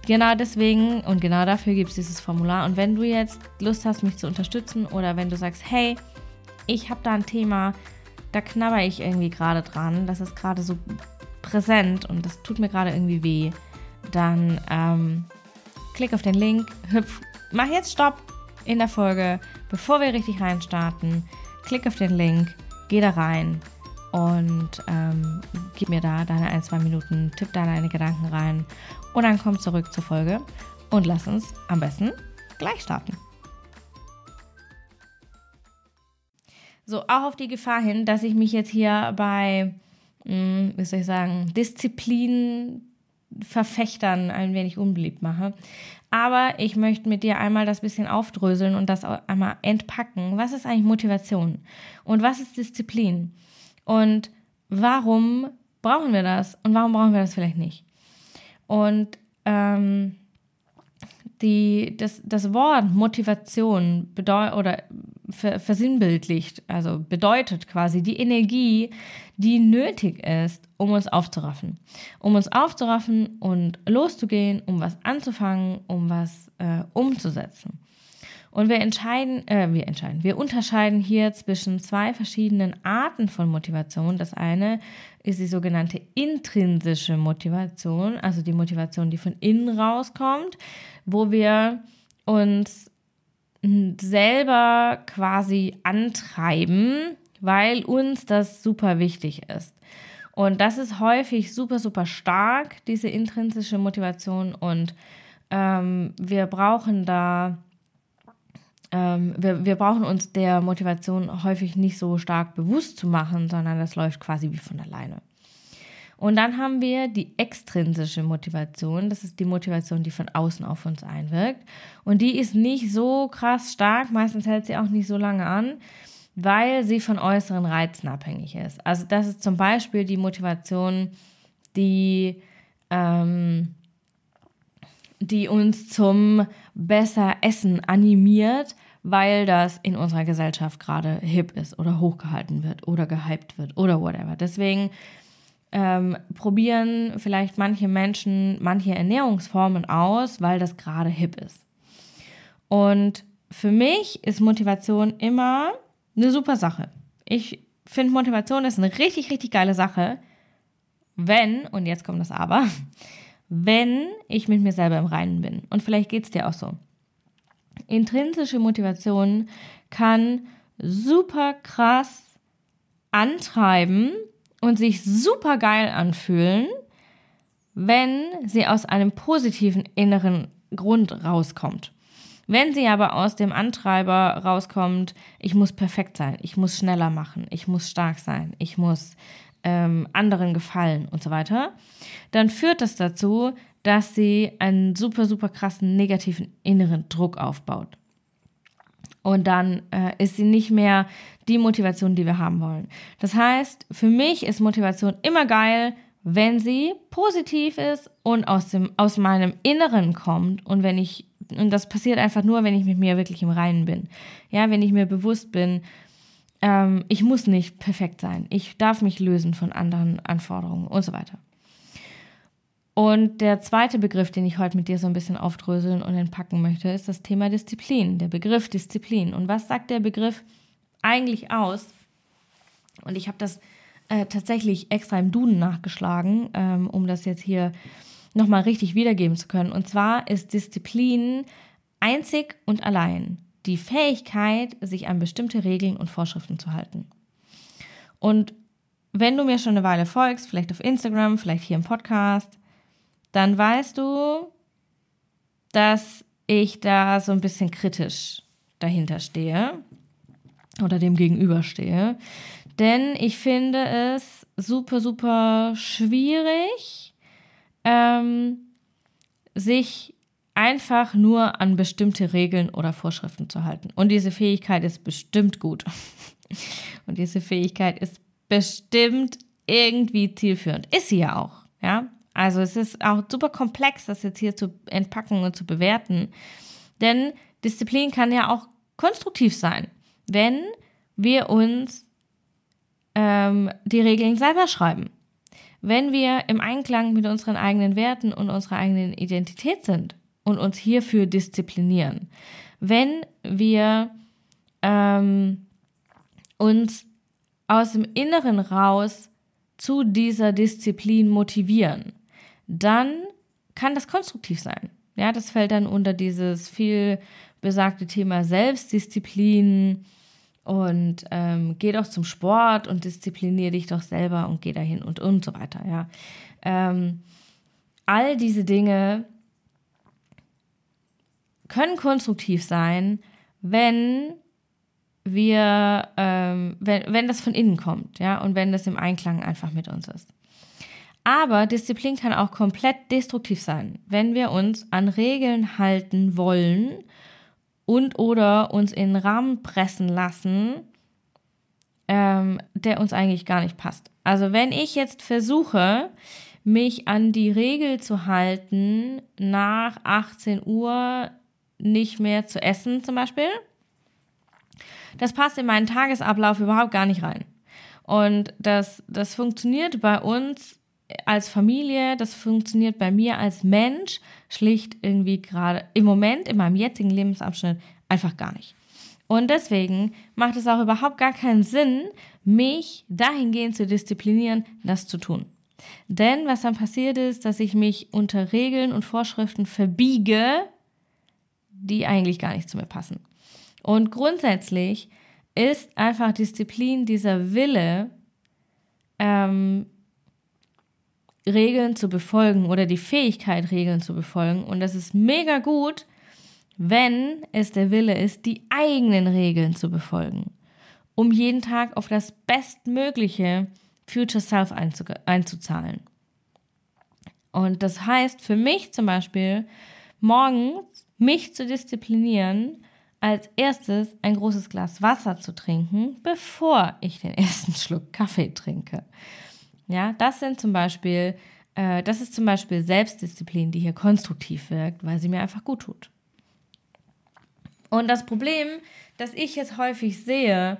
Genau 0.07 0.33
deswegen 0.33 1.01
und 1.01 1.21
genau 1.21 1.45
dafür 1.45 1.75
gibt 1.75 1.89
es 1.89 1.95
dieses 1.95 2.19
Formular. 2.19 2.65
Und 2.65 2.75
wenn 2.75 2.95
du 2.95 3.03
jetzt 3.03 3.39
Lust 3.59 3.85
hast, 3.85 4.01
mich 4.01 4.17
zu 4.17 4.25
unterstützen 4.25 4.87
oder 4.87 5.15
wenn 5.17 5.29
du 5.29 5.37
sagst, 5.37 5.61
hey, 5.69 5.95
ich 6.65 6.89
habe 6.89 7.01
da 7.03 7.13
ein 7.13 7.25
Thema, 7.27 7.75
da 8.31 8.41
knabber 8.41 8.81
ich 8.81 8.99
irgendwie 8.99 9.29
gerade 9.29 9.61
dran, 9.61 10.07
das 10.07 10.21
ist 10.21 10.35
gerade 10.35 10.63
so 10.63 10.75
präsent 11.43 12.05
und 12.05 12.25
das 12.25 12.41
tut 12.41 12.57
mir 12.57 12.69
gerade 12.69 12.89
irgendwie 12.89 13.23
weh, 13.23 13.51
dann 14.11 14.59
ähm, 14.71 15.25
klick 15.93 16.15
auf 16.15 16.23
den 16.23 16.33
Link, 16.33 16.67
hüpf, 16.89 17.21
mach 17.51 17.67
jetzt 17.67 17.91
Stopp 17.91 18.17
in 18.65 18.79
der 18.79 18.87
Folge, 18.87 19.39
bevor 19.69 20.01
wir 20.01 20.15
richtig 20.15 20.41
reinstarten. 20.41 21.23
Klick 21.63 21.85
auf 21.85 21.95
den 21.95 22.17
Link, 22.17 22.55
geh 22.89 23.01
da 23.01 23.11
rein 23.11 23.61
und 24.11 24.69
ähm, 24.87 25.41
gib 25.75 25.89
mir 25.89 26.01
da 26.01 26.25
deine 26.25 26.47
ein, 26.47 26.63
zwei 26.63 26.79
Minuten, 26.79 27.31
tipp 27.37 27.49
da 27.53 27.65
deine 27.65 27.89
Gedanken 27.89 28.25
rein 28.27 28.65
und 29.13 29.23
dann 29.23 29.39
komm 29.39 29.59
zurück 29.59 29.93
zur 29.93 30.03
Folge 30.03 30.41
und 30.89 31.05
lass 31.05 31.27
uns 31.27 31.53
am 31.67 31.79
besten 31.79 32.11
gleich 32.57 32.81
starten. 32.81 33.15
So, 36.85 37.03
auch 37.03 37.23
auf 37.23 37.35
die 37.35 37.47
Gefahr 37.47 37.81
hin, 37.81 38.05
dass 38.05 38.23
ich 38.23 38.35
mich 38.35 38.51
jetzt 38.51 38.69
hier 38.69 39.13
bei, 39.15 39.73
mh, 40.25 40.33
hm, 40.33 40.73
wie 40.75 40.85
soll 40.85 40.99
ich 40.99 41.05
sagen, 41.05 41.53
Disziplinverfechtern 41.55 44.29
ein 44.29 44.53
wenig 44.53 44.77
unbeliebt 44.77 45.21
mache. 45.21 45.53
Aber 46.09 46.55
ich 46.57 46.75
möchte 46.75 47.07
mit 47.07 47.23
dir 47.23 47.37
einmal 47.37 47.65
das 47.65 47.79
bisschen 47.79 48.07
aufdröseln 48.07 48.75
und 48.75 48.89
das 48.89 49.05
einmal 49.05 49.55
entpacken. 49.61 50.35
Was 50.35 50.51
ist 50.51 50.65
eigentlich 50.65 50.83
Motivation? 50.83 51.59
Und 52.03 52.21
was 52.21 52.41
ist 52.41 52.57
Disziplin? 52.57 53.31
Und 53.85 54.31
warum 54.69 55.49
brauchen 55.81 56.13
wir 56.13 56.23
das? 56.23 56.57
Und 56.63 56.73
warum 56.73 56.93
brauchen 56.93 57.13
wir 57.13 57.21
das 57.21 57.33
vielleicht 57.33 57.57
nicht? 57.57 57.83
Und 58.67 59.17
ähm, 59.45 60.15
die, 61.41 61.97
das, 61.97 62.21
das 62.23 62.53
Wort 62.53 62.85
Motivation 62.93 64.11
bedeutet 64.13 64.53
oder 64.55 64.83
versinnbildlicht, 65.31 66.63
also 66.67 66.99
bedeutet 66.99 67.67
quasi 67.67 68.01
die 68.01 68.17
Energie, 68.17 68.91
die 69.37 69.59
nötig 69.59 70.25
ist, 70.25 70.67
um 70.77 70.91
uns 70.91 71.07
aufzuraffen. 71.07 71.79
Um 72.19 72.35
uns 72.35 72.51
aufzuraffen 72.51 73.37
und 73.39 73.79
loszugehen, 73.87 74.61
um 74.65 74.79
was 74.79 74.97
anzufangen, 75.03 75.79
um 75.87 76.09
was 76.09 76.51
äh, 76.57 76.83
umzusetzen. 76.93 77.79
Und 78.51 78.67
wir 78.67 78.81
entscheiden, 78.81 79.47
äh, 79.47 79.69
wir 79.71 79.87
entscheiden, 79.87 80.23
wir 80.23 80.37
unterscheiden 80.37 80.99
hier 80.99 81.31
zwischen 81.31 81.79
zwei 81.79 82.13
verschiedenen 82.13 82.75
Arten 82.83 83.29
von 83.29 83.47
Motivation. 83.47 84.17
Das 84.17 84.33
eine 84.33 84.81
ist 85.23 85.39
die 85.39 85.47
sogenannte 85.47 86.01
intrinsische 86.15 87.15
Motivation, 87.15 88.17
also 88.17 88.41
die 88.41 88.53
Motivation, 88.53 89.09
die 89.09 89.17
von 89.17 89.35
innen 89.39 89.79
rauskommt, 89.79 90.57
wo 91.05 91.31
wir 91.31 91.81
uns 92.25 92.91
selber 93.63 94.99
quasi 95.05 95.77
antreiben, 95.83 97.15
weil 97.39 97.85
uns 97.85 98.25
das 98.25 98.63
super 98.63 98.99
wichtig 98.99 99.43
ist. 99.49 99.75
Und 100.33 100.59
das 100.59 100.77
ist 100.77 100.99
häufig 100.99 101.53
super, 101.53 101.79
super 101.79 102.05
stark, 102.05 102.83
diese 102.85 103.07
intrinsische 103.07 103.77
Motivation. 103.77 104.55
Und 104.55 104.95
ähm, 105.51 106.13
wir 106.19 106.47
brauchen 106.47 107.05
da 107.05 107.57
ähm, 108.91 109.35
wir, 109.37 109.65
wir 109.65 109.75
brauchen 109.75 110.03
uns 110.03 110.31
der 110.31 110.61
Motivation 110.61 111.43
häufig 111.43 111.75
nicht 111.75 111.97
so 111.97 112.17
stark 112.17 112.55
bewusst 112.55 112.97
zu 112.97 113.07
machen, 113.07 113.49
sondern 113.49 113.79
das 113.79 113.95
läuft 113.95 114.19
quasi 114.19 114.51
wie 114.51 114.57
von 114.57 114.79
alleine. 114.79 115.21
Und 116.21 116.35
dann 116.35 116.59
haben 116.59 116.81
wir 116.81 117.07
die 117.07 117.33
extrinsische 117.37 118.21
Motivation. 118.21 119.09
Das 119.09 119.23
ist 119.23 119.39
die 119.39 119.45
Motivation, 119.45 120.03
die 120.03 120.11
von 120.11 120.29
außen 120.29 120.63
auf 120.63 120.85
uns 120.85 121.01
einwirkt. 121.01 121.61
Und 122.03 122.21
die 122.21 122.37
ist 122.37 122.53
nicht 122.53 122.91
so 122.91 123.27
krass 123.27 123.73
stark. 123.73 124.11
Meistens 124.11 124.45
hält 124.45 124.67
sie 124.67 124.77
auch 124.77 124.87
nicht 124.87 125.07
so 125.07 125.17
lange 125.17 125.47
an, 125.47 125.77
weil 126.35 126.83
sie 126.83 126.99
von 126.99 127.17
äußeren 127.17 127.65
Reizen 127.65 128.07
abhängig 128.07 128.55
ist. 128.55 128.85
Also 128.85 129.03
das 129.07 129.25
ist 129.25 129.41
zum 129.41 129.57
Beispiel 129.57 130.05
die 130.05 130.17
Motivation, 130.17 131.09
die, 131.75 132.43
ähm, 132.91 133.73
die 135.19 135.47
uns 135.47 135.89
zum 135.89 136.45
besser 136.75 137.37
Essen 137.41 137.83
animiert, 137.85 138.75
weil 139.03 139.45
das 139.45 139.79
in 139.83 139.95
unserer 139.95 140.25
Gesellschaft 140.25 140.79
gerade 140.79 141.19
hip 141.21 141.57
ist 141.57 141.77
oder 141.79 141.99
hochgehalten 141.99 142.63
wird 142.63 142.87
oder 142.87 143.05
gehypt 143.07 143.57
wird 143.57 143.75
oder 143.77 143.99
whatever. 144.01 144.35
Deswegen 144.35 144.91
ähm, 145.71 146.17
probieren 146.35 147.13
vielleicht 147.17 147.57
manche 147.57 147.87
Menschen 147.87 148.57
manche 148.61 148.93
Ernährungsformen 148.93 149.85
aus, 149.85 150.41
weil 150.41 150.59
das 150.59 150.77
gerade 150.77 151.09
hip 151.09 151.39
ist. 151.41 151.65
Und 152.67 153.23
für 153.49 153.71
mich 153.71 154.23
ist 154.23 154.39
Motivation 154.39 155.17
immer 155.17 155.71
eine 156.15 156.31
super 156.31 156.55
Sache. 156.55 156.89
Ich 157.25 157.59
finde 157.85 158.13
Motivation 158.13 158.65
ist 158.65 158.77
eine 158.77 158.97
richtig, 158.97 159.31
richtig 159.31 159.51
geile 159.51 159.73
Sache, 159.73 160.19
wenn, 161.15 161.67
und 161.67 161.85
jetzt 161.85 162.03
kommt 162.03 162.19
das 162.19 162.31
Aber, 162.31 162.67
wenn 163.49 164.07
ich 164.27 164.47
mit 164.47 164.61
mir 164.61 164.71
selber 164.71 164.97
im 164.97 165.05
Reinen 165.05 165.41
bin. 165.41 165.63
Und 165.69 165.83
vielleicht 165.83 166.09
geht 166.09 166.25
es 166.25 166.31
dir 166.31 166.47
auch 166.47 166.53
so. 166.53 166.73
Intrinsische 167.91 168.59
Motivation 168.59 169.49
kann 169.89 170.47
super 170.77 171.53
krass 171.53 172.23
antreiben 173.11 174.11
und 174.61 174.77
sich 174.77 175.03
super 175.03 175.57
geil 175.57 175.89
anfühlen, 175.89 176.67
wenn 177.73 178.23
sie 178.45 178.65
aus 178.65 178.85
einem 178.85 179.11
positiven 179.11 179.83
inneren 179.95 180.47
Grund 180.75 181.23
rauskommt. 181.23 181.91
Wenn 182.47 182.73
sie 182.73 182.87
aber 182.87 183.13
aus 183.13 183.35
dem 183.35 183.51
Antreiber 183.51 184.41
rauskommt, 184.43 185.13
ich 185.39 185.53
muss 185.53 185.71
perfekt 185.71 186.17
sein, 186.17 186.37
ich 186.41 186.57
muss 186.57 186.77
schneller 186.77 187.09
machen, 187.09 187.45
ich 187.49 187.67
muss 187.67 187.89
stark 187.89 188.19
sein, 188.19 188.55
ich 188.57 188.77
muss 188.77 189.15
ähm, 189.63 190.07
anderen 190.13 190.53
gefallen 190.53 191.07
und 191.11 191.23
so 191.23 191.29
weiter, 191.29 191.73
dann 192.31 192.49
führt 192.49 192.81
das 192.81 192.95
dazu, 192.95 193.53
dass 193.83 194.15
sie 194.15 194.51
einen 194.59 194.95
super, 194.95 195.25
super 195.25 195.49
krassen 195.49 195.95
negativen 195.95 196.53
inneren 196.63 197.05
Druck 197.09 197.37
aufbaut. 197.37 197.97
Und 199.23 199.45
dann 199.45 199.83
äh, 199.91 200.11
ist 200.23 200.37
sie 200.37 200.43
nicht 200.43 200.71
mehr 200.71 201.07
die 201.47 201.57
Motivation, 201.57 202.15
die 202.15 202.25
wir 202.25 202.37
haben 202.37 202.59
wollen. 202.59 202.87
Das 203.19 203.35
heißt, 203.35 203.85
für 203.91 204.09
mich 204.09 204.45
ist 204.45 204.59
Motivation 204.59 205.15
immer 205.21 205.45
geil, 205.45 205.93
wenn 206.23 206.59
sie 206.59 206.93
positiv 207.09 207.77
ist 207.77 208.09
und 208.23 208.45
aus 208.45 208.69
dem, 208.69 208.91
aus 208.97 209.17
meinem 209.17 209.53
Inneren 209.63 210.13
kommt 210.13 210.65
und 210.65 210.83
wenn 210.83 210.97
ich, 210.97 211.25
und 211.55 211.71
das 211.71 211.89
passiert 211.89 212.19
einfach 212.19 212.43
nur, 212.43 212.63
wenn 212.63 212.75
ich 212.75 212.85
mit 212.85 212.97
mir 212.97 213.17
wirklich 213.17 213.41
im 213.41 213.49
Reinen 213.49 213.85
bin. 213.85 214.07
Ja, 214.49 214.69
wenn 214.69 214.81
ich 214.81 214.91
mir 214.91 215.05
bewusst 215.05 215.51
bin, 215.51 215.81
ähm, 216.61 217.05
ich 217.07 217.23
muss 217.23 217.47
nicht 217.47 217.79
perfekt 217.79 218.21
sein. 218.21 218.45
Ich 218.49 218.77
darf 218.77 219.01
mich 219.01 219.19
lösen 219.19 219.53
von 219.53 219.71
anderen 219.71 220.19
Anforderungen 220.19 220.87
und 220.87 221.03
so 221.03 221.11
weiter. 221.11 221.39
Und 222.93 223.39
der 223.39 223.61
zweite 223.61 223.99
Begriff, 223.99 224.31
den 224.31 224.45
ich 224.45 224.57
heute 224.57 224.75
mit 224.75 224.87
dir 224.87 224.97
so 224.97 225.07
ein 225.07 225.13
bisschen 225.13 225.37
aufdröseln 225.37 226.01
und 226.01 226.13
entpacken 226.13 226.61
möchte, 226.61 226.89
ist 226.89 227.07
das 227.07 227.21
Thema 227.21 227.49
Disziplin, 227.49 228.17
der 228.17 228.27
Begriff 228.27 228.67
Disziplin. 228.67 229.33
Und 229.33 229.47
was 229.47 229.67
sagt 229.67 229.89
der 229.89 230.01
Begriff 230.01 230.43
eigentlich 231.01 231.51
aus? 231.51 231.87
Und 233.05 233.15
ich 233.15 233.27
habe 233.27 233.37
das 233.37 233.59
äh, 234.09 234.25
tatsächlich 234.25 234.91
extra 234.91 235.19
im 235.19 235.31
Duden 235.31 235.57
nachgeschlagen, 235.57 236.49
ähm, 236.53 236.89
um 236.89 237.07
das 237.07 237.23
jetzt 237.23 237.41
hier 237.41 237.71
nochmal 238.33 238.63
richtig 238.63 238.93
wiedergeben 238.93 239.37
zu 239.37 239.47
können. 239.47 239.71
Und 239.71 239.87
zwar 239.87 240.27
ist 240.29 240.53
Disziplin 240.53 241.45
einzig 242.01 242.55
und 242.65 242.83
allein 242.83 243.37
die 243.65 243.77
Fähigkeit, 243.77 244.75
sich 244.81 245.07
an 245.07 245.19
bestimmte 245.19 245.63
Regeln 245.63 245.95
und 245.95 246.09
Vorschriften 246.09 246.59
zu 246.59 246.73
halten. 246.73 247.07
Und 248.19 248.53
wenn 249.13 249.37
du 249.37 249.43
mir 249.43 249.59
schon 249.59 249.77
eine 249.77 249.83
Weile 249.83 250.05
folgst, 250.05 250.49
vielleicht 250.49 250.71
auf 250.71 250.83
Instagram, 250.83 251.37
vielleicht 251.37 251.63
hier 251.63 251.77
im 251.77 251.83
Podcast, 251.83 252.57
dann 253.31 253.57
weißt 253.57 253.97
du, 253.97 254.51
dass 255.71 256.25
ich 256.47 256.79
da 256.79 257.19
so 257.19 257.31
ein 257.31 257.41
bisschen 257.41 257.71
kritisch 257.71 258.43
dahinter 258.79 259.19
stehe 259.19 259.83
oder 260.83 260.99
dem 260.99 261.15
gegenüberstehe. 261.15 262.17
Denn 262.79 263.15
ich 263.17 263.37
finde 263.37 263.85
es 264.15 264.45
super, 264.57 264.99
super 265.01 265.73
schwierig, 265.75 267.13
ähm, 267.83 268.57
sich 269.55 270.13
einfach 270.53 271.13
nur 271.13 271.61
an 271.61 271.75
bestimmte 271.75 272.33
Regeln 272.33 272.69
oder 272.69 272.93
Vorschriften 272.93 273.49
zu 273.49 273.63
halten. 273.63 273.89
Und 273.95 274.09
diese 274.09 274.31
Fähigkeit 274.31 274.83
ist 274.83 275.03
bestimmt 275.03 275.59
gut. 275.59 275.85
Und 277.05 277.17
diese 277.17 277.41
Fähigkeit 277.41 277.99
ist 277.99 278.19
bestimmt 278.49 279.37
irgendwie 279.65 280.35
zielführend. 280.35 280.93
Ist 280.93 281.09
sie 281.09 281.19
ja 281.19 281.37
auch, 281.37 281.65
ja. 281.81 282.09
Also 282.33 282.61
es 282.61 282.75
ist 282.75 283.03
auch 283.03 283.23
super 283.29 283.49
komplex, 283.49 284.05
das 284.05 284.23
jetzt 284.23 284.39
hier 284.39 284.55
zu 284.55 284.73
entpacken 284.85 285.43
und 285.43 285.55
zu 285.55 285.65
bewerten. 285.65 286.29
Denn 287.01 287.33
Disziplin 287.63 288.11
kann 288.11 288.31
ja 288.31 288.49
auch 288.53 288.67
konstruktiv 288.95 289.55
sein, 289.55 289.87
wenn 290.27 290.61
wir 291.15 291.49
uns 291.49 292.07
ähm, 293.15 293.69
die 293.85 294.01
Regeln 294.01 294.37
selber 294.37 294.67
schreiben. 294.67 295.09
Wenn 295.81 296.11
wir 296.11 296.43
im 296.47 296.61
Einklang 296.61 297.13
mit 297.13 297.25
unseren 297.25 297.57
eigenen 297.57 297.95
Werten 297.95 298.33
und 298.33 298.49
unserer 298.49 298.77
eigenen 298.77 299.13
Identität 299.13 299.83
sind 299.83 300.15
und 300.43 300.59
uns 300.59 300.77
hierfür 300.77 301.25
disziplinieren. 301.25 302.29
Wenn 302.79 303.25
wir 303.43 304.11
ähm, 304.81 305.65
uns 306.57 307.05
aus 307.67 307.93
dem 307.93 308.05
Inneren 308.13 308.59
raus 308.59 309.29
zu 309.77 310.03
dieser 310.03 310.51
Disziplin 310.51 311.27
motivieren, 311.27 312.13
dann 312.71 313.11
kann 313.75 313.95
das 313.95 314.07
konstruktiv 314.07 314.61
sein. 314.61 314.89
Ja, 315.15 315.33
das 315.33 315.51
fällt 315.51 315.71
dann 315.71 315.85
unter 315.85 316.13
dieses 316.13 316.69
viel 316.69 317.19
besagte 317.59 318.07
Thema 318.07 318.43
Selbstdisziplin 318.43 320.05
und 320.63 321.25
ähm, 321.31 321.75
geh 321.79 321.91
doch 321.91 322.07
zum 322.07 322.23
Sport 322.23 322.87
und 322.87 323.03
disziplinier 323.03 323.71
dich 323.71 323.87
doch 323.87 324.01
selber 324.01 324.47
und 324.47 324.61
geh 324.61 324.71
dahin 324.71 325.03
und 325.03 325.19
und 325.19 325.43
so 325.43 325.53
weiter. 325.53 325.81
Ja, 325.85 326.09
ähm, 326.61 327.21
all 328.05 328.37
diese 328.37 328.63
Dinge 328.63 329.25
können 331.67 331.97
konstruktiv 331.97 332.63
sein, 332.63 333.19
wenn 333.61 334.33
wir, 335.23 336.07
ähm, 336.17 336.77
wenn, 336.79 337.03
wenn 337.13 337.27
das 337.27 337.41
von 337.41 337.53
innen 337.53 337.77
kommt, 337.77 338.19
ja, 338.19 338.41
und 338.41 338.55
wenn 338.55 338.71
das 338.71 338.87
im 338.87 338.97
Einklang 338.97 339.43
einfach 339.43 339.71
mit 339.71 339.87
uns 339.87 340.07
ist. 340.07 340.29
Aber 341.23 341.67
Disziplin 341.67 342.15
kann 342.15 342.33
auch 342.33 342.51
komplett 342.51 342.95
destruktiv 343.11 343.61
sein, 343.61 343.99
wenn 344.07 344.33
wir 344.33 344.51
uns 344.51 344.91
an 344.91 345.07
Regeln 345.07 345.77
halten 345.77 346.35
wollen 346.35 347.03
und 347.85 348.17
oder 348.17 348.73
uns 348.73 348.91
in 348.91 349.15
Rahmen 349.15 349.61
pressen 349.61 350.07
lassen, 350.07 350.81
ähm, 352.07 352.59
der 352.73 352.99
uns 352.99 353.13
eigentlich 353.13 353.45
gar 353.45 353.61
nicht 353.61 353.77
passt. 353.77 354.09
Also 354.23 354.51
wenn 354.51 354.71
ich 354.71 354.95
jetzt 354.95 355.21
versuche, 355.21 356.09
mich 356.63 357.07
an 357.07 357.31
die 357.31 357.51
Regel 357.51 357.99
zu 357.99 358.25
halten, 358.25 359.21
nach 359.39 359.97
18 360.03 360.61
Uhr 360.65 361.31
nicht 361.77 362.19
mehr 362.19 362.47
zu 362.47 362.61
essen 362.61 363.03
zum 363.03 363.15
Beispiel, 363.15 363.49
das 365.17 365.33
passt 365.33 365.57
in 365.57 365.65
meinen 365.65 365.87
Tagesablauf 365.87 366.59
überhaupt 366.59 366.91
gar 366.91 367.05
nicht 367.05 367.23
rein. 367.23 367.45
Und 368.03 368.53
das, 368.59 369.03
das 369.07 369.35
funktioniert 369.35 370.01
bei 370.01 370.19
uns 370.19 370.80
als 371.25 371.49
Familie, 371.49 372.17
das 372.17 372.33
funktioniert 372.33 372.97
bei 372.97 373.11
mir 373.11 373.37
als 373.37 373.63
Mensch 373.63 374.19
schlicht 374.49 374.97
irgendwie 375.01 375.41
gerade 375.41 375.85
im 375.93 376.05
Moment, 376.05 376.47
in 376.47 376.57
meinem 376.57 376.75
jetzigen 376.75 377.09
Lebensabschnitt 377.09 377.77
einfach 378.09 378.37
gar 378.37 378.53
nicht. 378.53 378.75
Und 379.27 379.49
deswegen 379.49 380.13
macht 380.35 380.57
es 380.57 380.67
auch 380.67 380.81
überhaupt 380.81 381.17
gar 381.17 381.31
keinen 381.31 381.63
Sinn, 381.63 382.09
mich 382.43 383.05
dahingehend 383.07 383.77
zu 383.77 383.87
disziplinieren, 383.87 384.65
das 384.83 385.07
zu 385.07 385.17
tun. 385.17 385.45
Denn 386.07 386.45
was 386.47 386.61
dann 386.61 386.75
passiert 386.75 387.17
ist, 387.17 387.45
dass 387.45 387.59
ich 387.59 387.73
mich 387.73 388.09
unter 388.11 388.51
Regeln 388.51 388.91
und 388.91 389.05
Vorschriften 389.05 389.65
verbiege, 389.65 390.65
die 391.69 392.05
eigentlich 392.05 392.39
gar 392.39 392.55
nicht 392.55 392.69
zu 392.69 392.77
mir 392.77 392.85
passen. 392.85 393.21
Und 393.81 394.11
grundsätzlich 394.11 395.09
ist 395.55 395.89
einfach 395.97 396.31
Disziplin 396.31 397.05
dieser 397.05 397.53
Wille, 397.53 398.11
ähm, 399.17 399.85
Regeln 401.47 401.95
zu 401.95 402.07
befolgen 402.07 402.67
oder 402.67 402.85
die 402.85 402.97
Fähigkeit, 402.97 403.71
Regeln 403.71 404.01
zu 404.01 404.13
befolgen. 404.13 404.63
Und 404.63 404.79
das 404.79 404.95
ist 404.95 405.13
mega 405.13 405.59
gut, 405.59 406.05
wenn 406.77 407.45
es 407.51 407.71
der 407.71 407.91
Wille 407.91 408.17
ist, 408.17 408.45
die 408.45 408.63
eigenen 408.69 409.27
Regeln 409.27 409.75
zu 409.75 409.89
befolgen, 409.89 410.51
um 411.15 411.31
jeden 411.31 411.61
Tag 411.61 411.97
auf 411.97 412.07
das 412.07 412.31
bestmögliche 412.47 413.67
Future 414.07 414.41
Self 414.41 414.71
einzuzahlen. 414.71 416.01
Und 417.51 417.83
das 417.83 418.05
heißt 418.05 418.41
für 418.41 418.55
mich 418.55 418.93
zum 418.93 419.05
Beispiel, 419.05 419.67
morgens 420.19 421.05
mich 421.17 421.53
zu 421.53 421.65
disziplinieren, 421.65 422.83
als 423.19 423.49
erstes 423.55 424.07
ein 424.23 424.35
großes 424.35 424.69
Glas 424.69 425.01
Wasser 425.01 425.37
zu 425.37 425.53
trinken, 425.53 426.17
bevor 426.23 426.97
ich 427.01 427.19
den 427.19 427.33
ersten 427.33 427.73
Schluck 427.75 428.11
Kaffee 428.11 428.53
trinke. 428.53 429.05
Ja, 429.91 430.13
das 430.17 430.39
sind 430.39 430.59
zum 430.59 430.73
Beispiel, 430.73 431.35
äh, 431.75 432.01
das 432.03 432.21
ist 432.21 432.33
zum 432.33 432.45
Beispiel 432.45 432.83
Selbstdisziplin, 432.83 433.71
die 433.71 433.79
hier 433.79 433.93
konstruktiv 433.93 434.71
wirkt, 434.71 435.05
weil 435.05 435.19
sie 435.19 435.29
mir 435.29 435.41
einfach 435.41 435.63
gut 435.63 435.81
tut. 435.81 436.09
Und 437.89 438.07
das 438.07 438.25
Problem, 438.25 438.67
das 439.17 439.33
ich 439.33 439.55
jetzt 439.55 439.77
häufig 439.77 440.23
sehe 440.23 440.77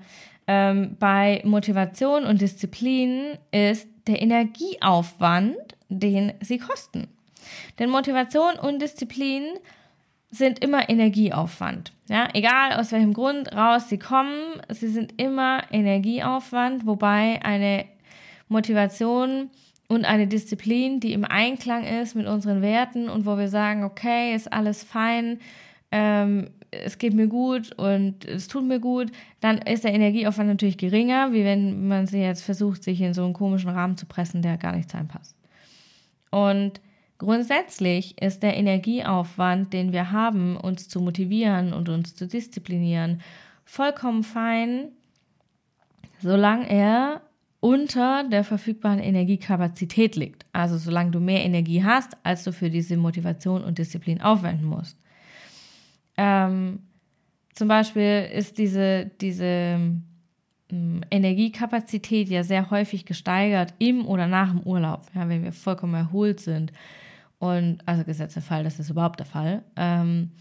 ähm, 0.47 0.95
bei 0.97 1.41
Motivation 1.43 2.23
und 2.23 2.41
Disziplin, 2.41 3.37
ist 3.51 3.87
der 4.07 4.21
Energieaufwand, 4.21 5.57
den 5.89 6.33
sie 6.39 6.57
kosten. 6.57 7.07
Denn 7.79 7.89
Motivation 7.89 8.55
und 8.55 8.81
Disziplin 8.81 9.43
sind 10.29 10.59
immer 10.59 10.89
Energieaufwand. 10.89 11.91
Ja, 12.07 12.29
egal 12.33 12.79
aus 12.79 12.93
welchem 12.93 13.13
Grund 13.13 13.51
raus 13.51 13.89
sie 13.89 13.99
kommen, 13.99 14.61
sie 14.69 14.87
sind 14.87 15.21
immer 15.21 15.63
Energieaufwand, 15.71 16.85
wobei 16.85 17.41
eine 17.43 17.85
Motivation 18.51 19.49
und 19.87 20.05
eine 20.05 20.27
Disziplin, 20.27 20.99
die 20.99 21.13
im 21.13 21.25
Einklang 21.25 21.83
ist 21.83 22.15
mit 22.15 22.27
unseren 22.27 22.61
Werten 22.61 23.09
und 23.09 23.25
wo 23.25 23.37
wir 23.37 23.49
sagen, 23.49 23.83
okay, 23.83 24.35
ist 24.35 24.51
alles 24.51 24.83
fein, 24.83 25.39
ähm, 25.91 26.49
es 26.69 26.97
geht 26.97 27.13
mir 27.13 27.27
gut 27.27 27.73
und 27.77 28.23
es 28.25 28.47
tut 28.47 28.63
mir 28.63 28.79
gut, 28.79 29.11
dann 29.41 29.57
ist 29.57 29.83
der 29.83 29.93
Energieaufwand 29.93 30.47
natürlich 30.47 30.77
geringer, 30.77 31.33
wie 31.33 31.43
wenn 31.43 31.87
man 31.87 32.07
sie 32.07 32.19
jetzt 32.19 32.43
versucht, 32.43 32.83
sich 32.83 33.01
in 33.01 33.13
so 33.13 33.25
einen 33.25 33.33
komischen 33.33 33.69
Rahmen 33.69 33.97
zu 33.97 34.05
pressen, 34.05 34.41
der 34.41 34.57
gar 34.57 34.75
nicht 34.75 34.93
reinpasst. 34.93 35.35
Und 36.29 36.79
Grundsätzlich 37.21 38.19
ist 38.19 38.41
der 38.41 38.57
Energieaufwand, 38.57 39.73
den 39.73 39.93
wir 39.93 40.11
haben, 40.11 40.57
uns 40.57 40.89
zu 40.89 40.99
motivieren 40.99 41.71
und 41.71 41.87
uns 41.87 42.15
zu 42.15 42.25
disziplinieren, 42.25 43.21
vollkommen 43.63 44.23
fein, 44.23 44.87
solange 46.19 46.67
er 46.67 47.21
unter 47.61 48.23
der 48.27 48.43
verfügbaren 48.43 48.99
Energiekapazität 48.99 50.15
liegt. 50.17 50.45
Also 50.51 50.77
solange 50.77 51.11
du 51.11 51.19
mehr 51.19 51.45
Energie 51.45 51.83
hast, 51.83 52.17
als 52.23 52.43
du 52.43 52.51
für 52.51 52.69
diese 52.69 52.97
Motivation 52.97 53.63
und 53.63 53.77
Disziplin 53.77 54.19
aufwenden 54.19 54.65
musst. 54.65 54.97
Ähm, 56.17 56.79
zum 57.53 57.67
Beispiel 57.67 58.27
ist 58.33 58.57
diese, 58.57 59.11
diese 59.21 59.45
ähm, 59.45 61.01
Energiekapazität 61.11 62.29
ja 62.29 62.43
sehr 62.43 62.71
häufig 62.71 63.05
gesteigert 63.05 63.75
im 63.77 64.07
oder 64.07 64.25
nach 64.25 64.49
dem 64.49 64.61
Urlaub, 64.61 65.03
ja, 65.13 65.29
wenn 65.29 65.43
wir 65.43 65.53
vollkommen 65.53 65.93
erholt 65.93 66.39
sind 66.39 66.73
und 67.37 67.79
also 67.85 68.03
gesetzter 68.03 68.41
Fall, 68.41 68.63
das 68.63 68.79
ist 68.79 68.89
überhaupt 68.89 69.19
der 69.19 69.27
Fall. 69.27 69.63
Ähm, 69.75 70.31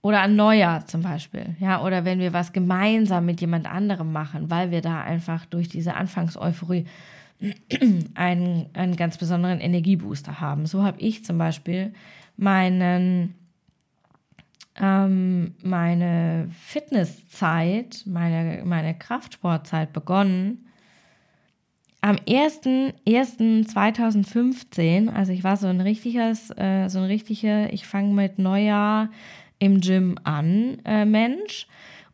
oder 0.00 0.22
an 0.22 0.36
Neujahr 0.36 0.86
zum 0.86 1.02
Beispiel, 1.02 1.56
ja, 1.58 1.82
oder 1.82 2.04
wenn 2.04 2.20
wir 2.20 2.32
was 2.32 2.52
gemeinsam 2.52 3.26
mit 3.26 3.40
jemand 3.40 3.68
anderem 3.70 4.12
machen, 4.12 4.50
weil 4.50 4.70
wir 4.70 4.80
da 4.80 5.02
einfach 5.02 5.44
durch 5.46 5.68
diese 5.68 5.94
Anfangseuphorie 5.94 6.86
einen, 8.14 8.66
einen 8.72 8.96
ganz 8.96 9.18
besonderen 9.18 9.60
Energiebooster 9.60 10.40
haben. 10.40 10.66
So 10.66 10.84
habe 10.84 11.00
ich 11.00 11.24
zum 11.24 11.38
Beispiel 11.38 11.92
meinen 12.36 13.34
ähm, 14.80 15.54
meine 15.62 16.48
Fitnesszeit, 16.64 18.02
meine, 18.06 18.62
meine 18.64 18.96
Kraftsportzeit 18.96 19.92
begonnen 19.92 20.64
am 22.00 22.14
1.1.2015, 22.16 25.12
also 25.12 25.32
ich 25.32 25.42
war 25.42 25.56
so 25.56 25.66
ein 25.66 25.80
richtiges, 25.80 26.56
äh, 26.56 26.86
so 26.88 26.98
ein 26.98 27.06
richtiger, 27.06 27.72
ich 27.72 27.88
fange 27.88 28.14
mit 28.14 28.38
Neujahr 28.38 29.08
im 29.58 29.80
Gym 29.80 30.16
an, 30.24 30.78
äh, 30.84 31.04
Mensch, 31.04 31.66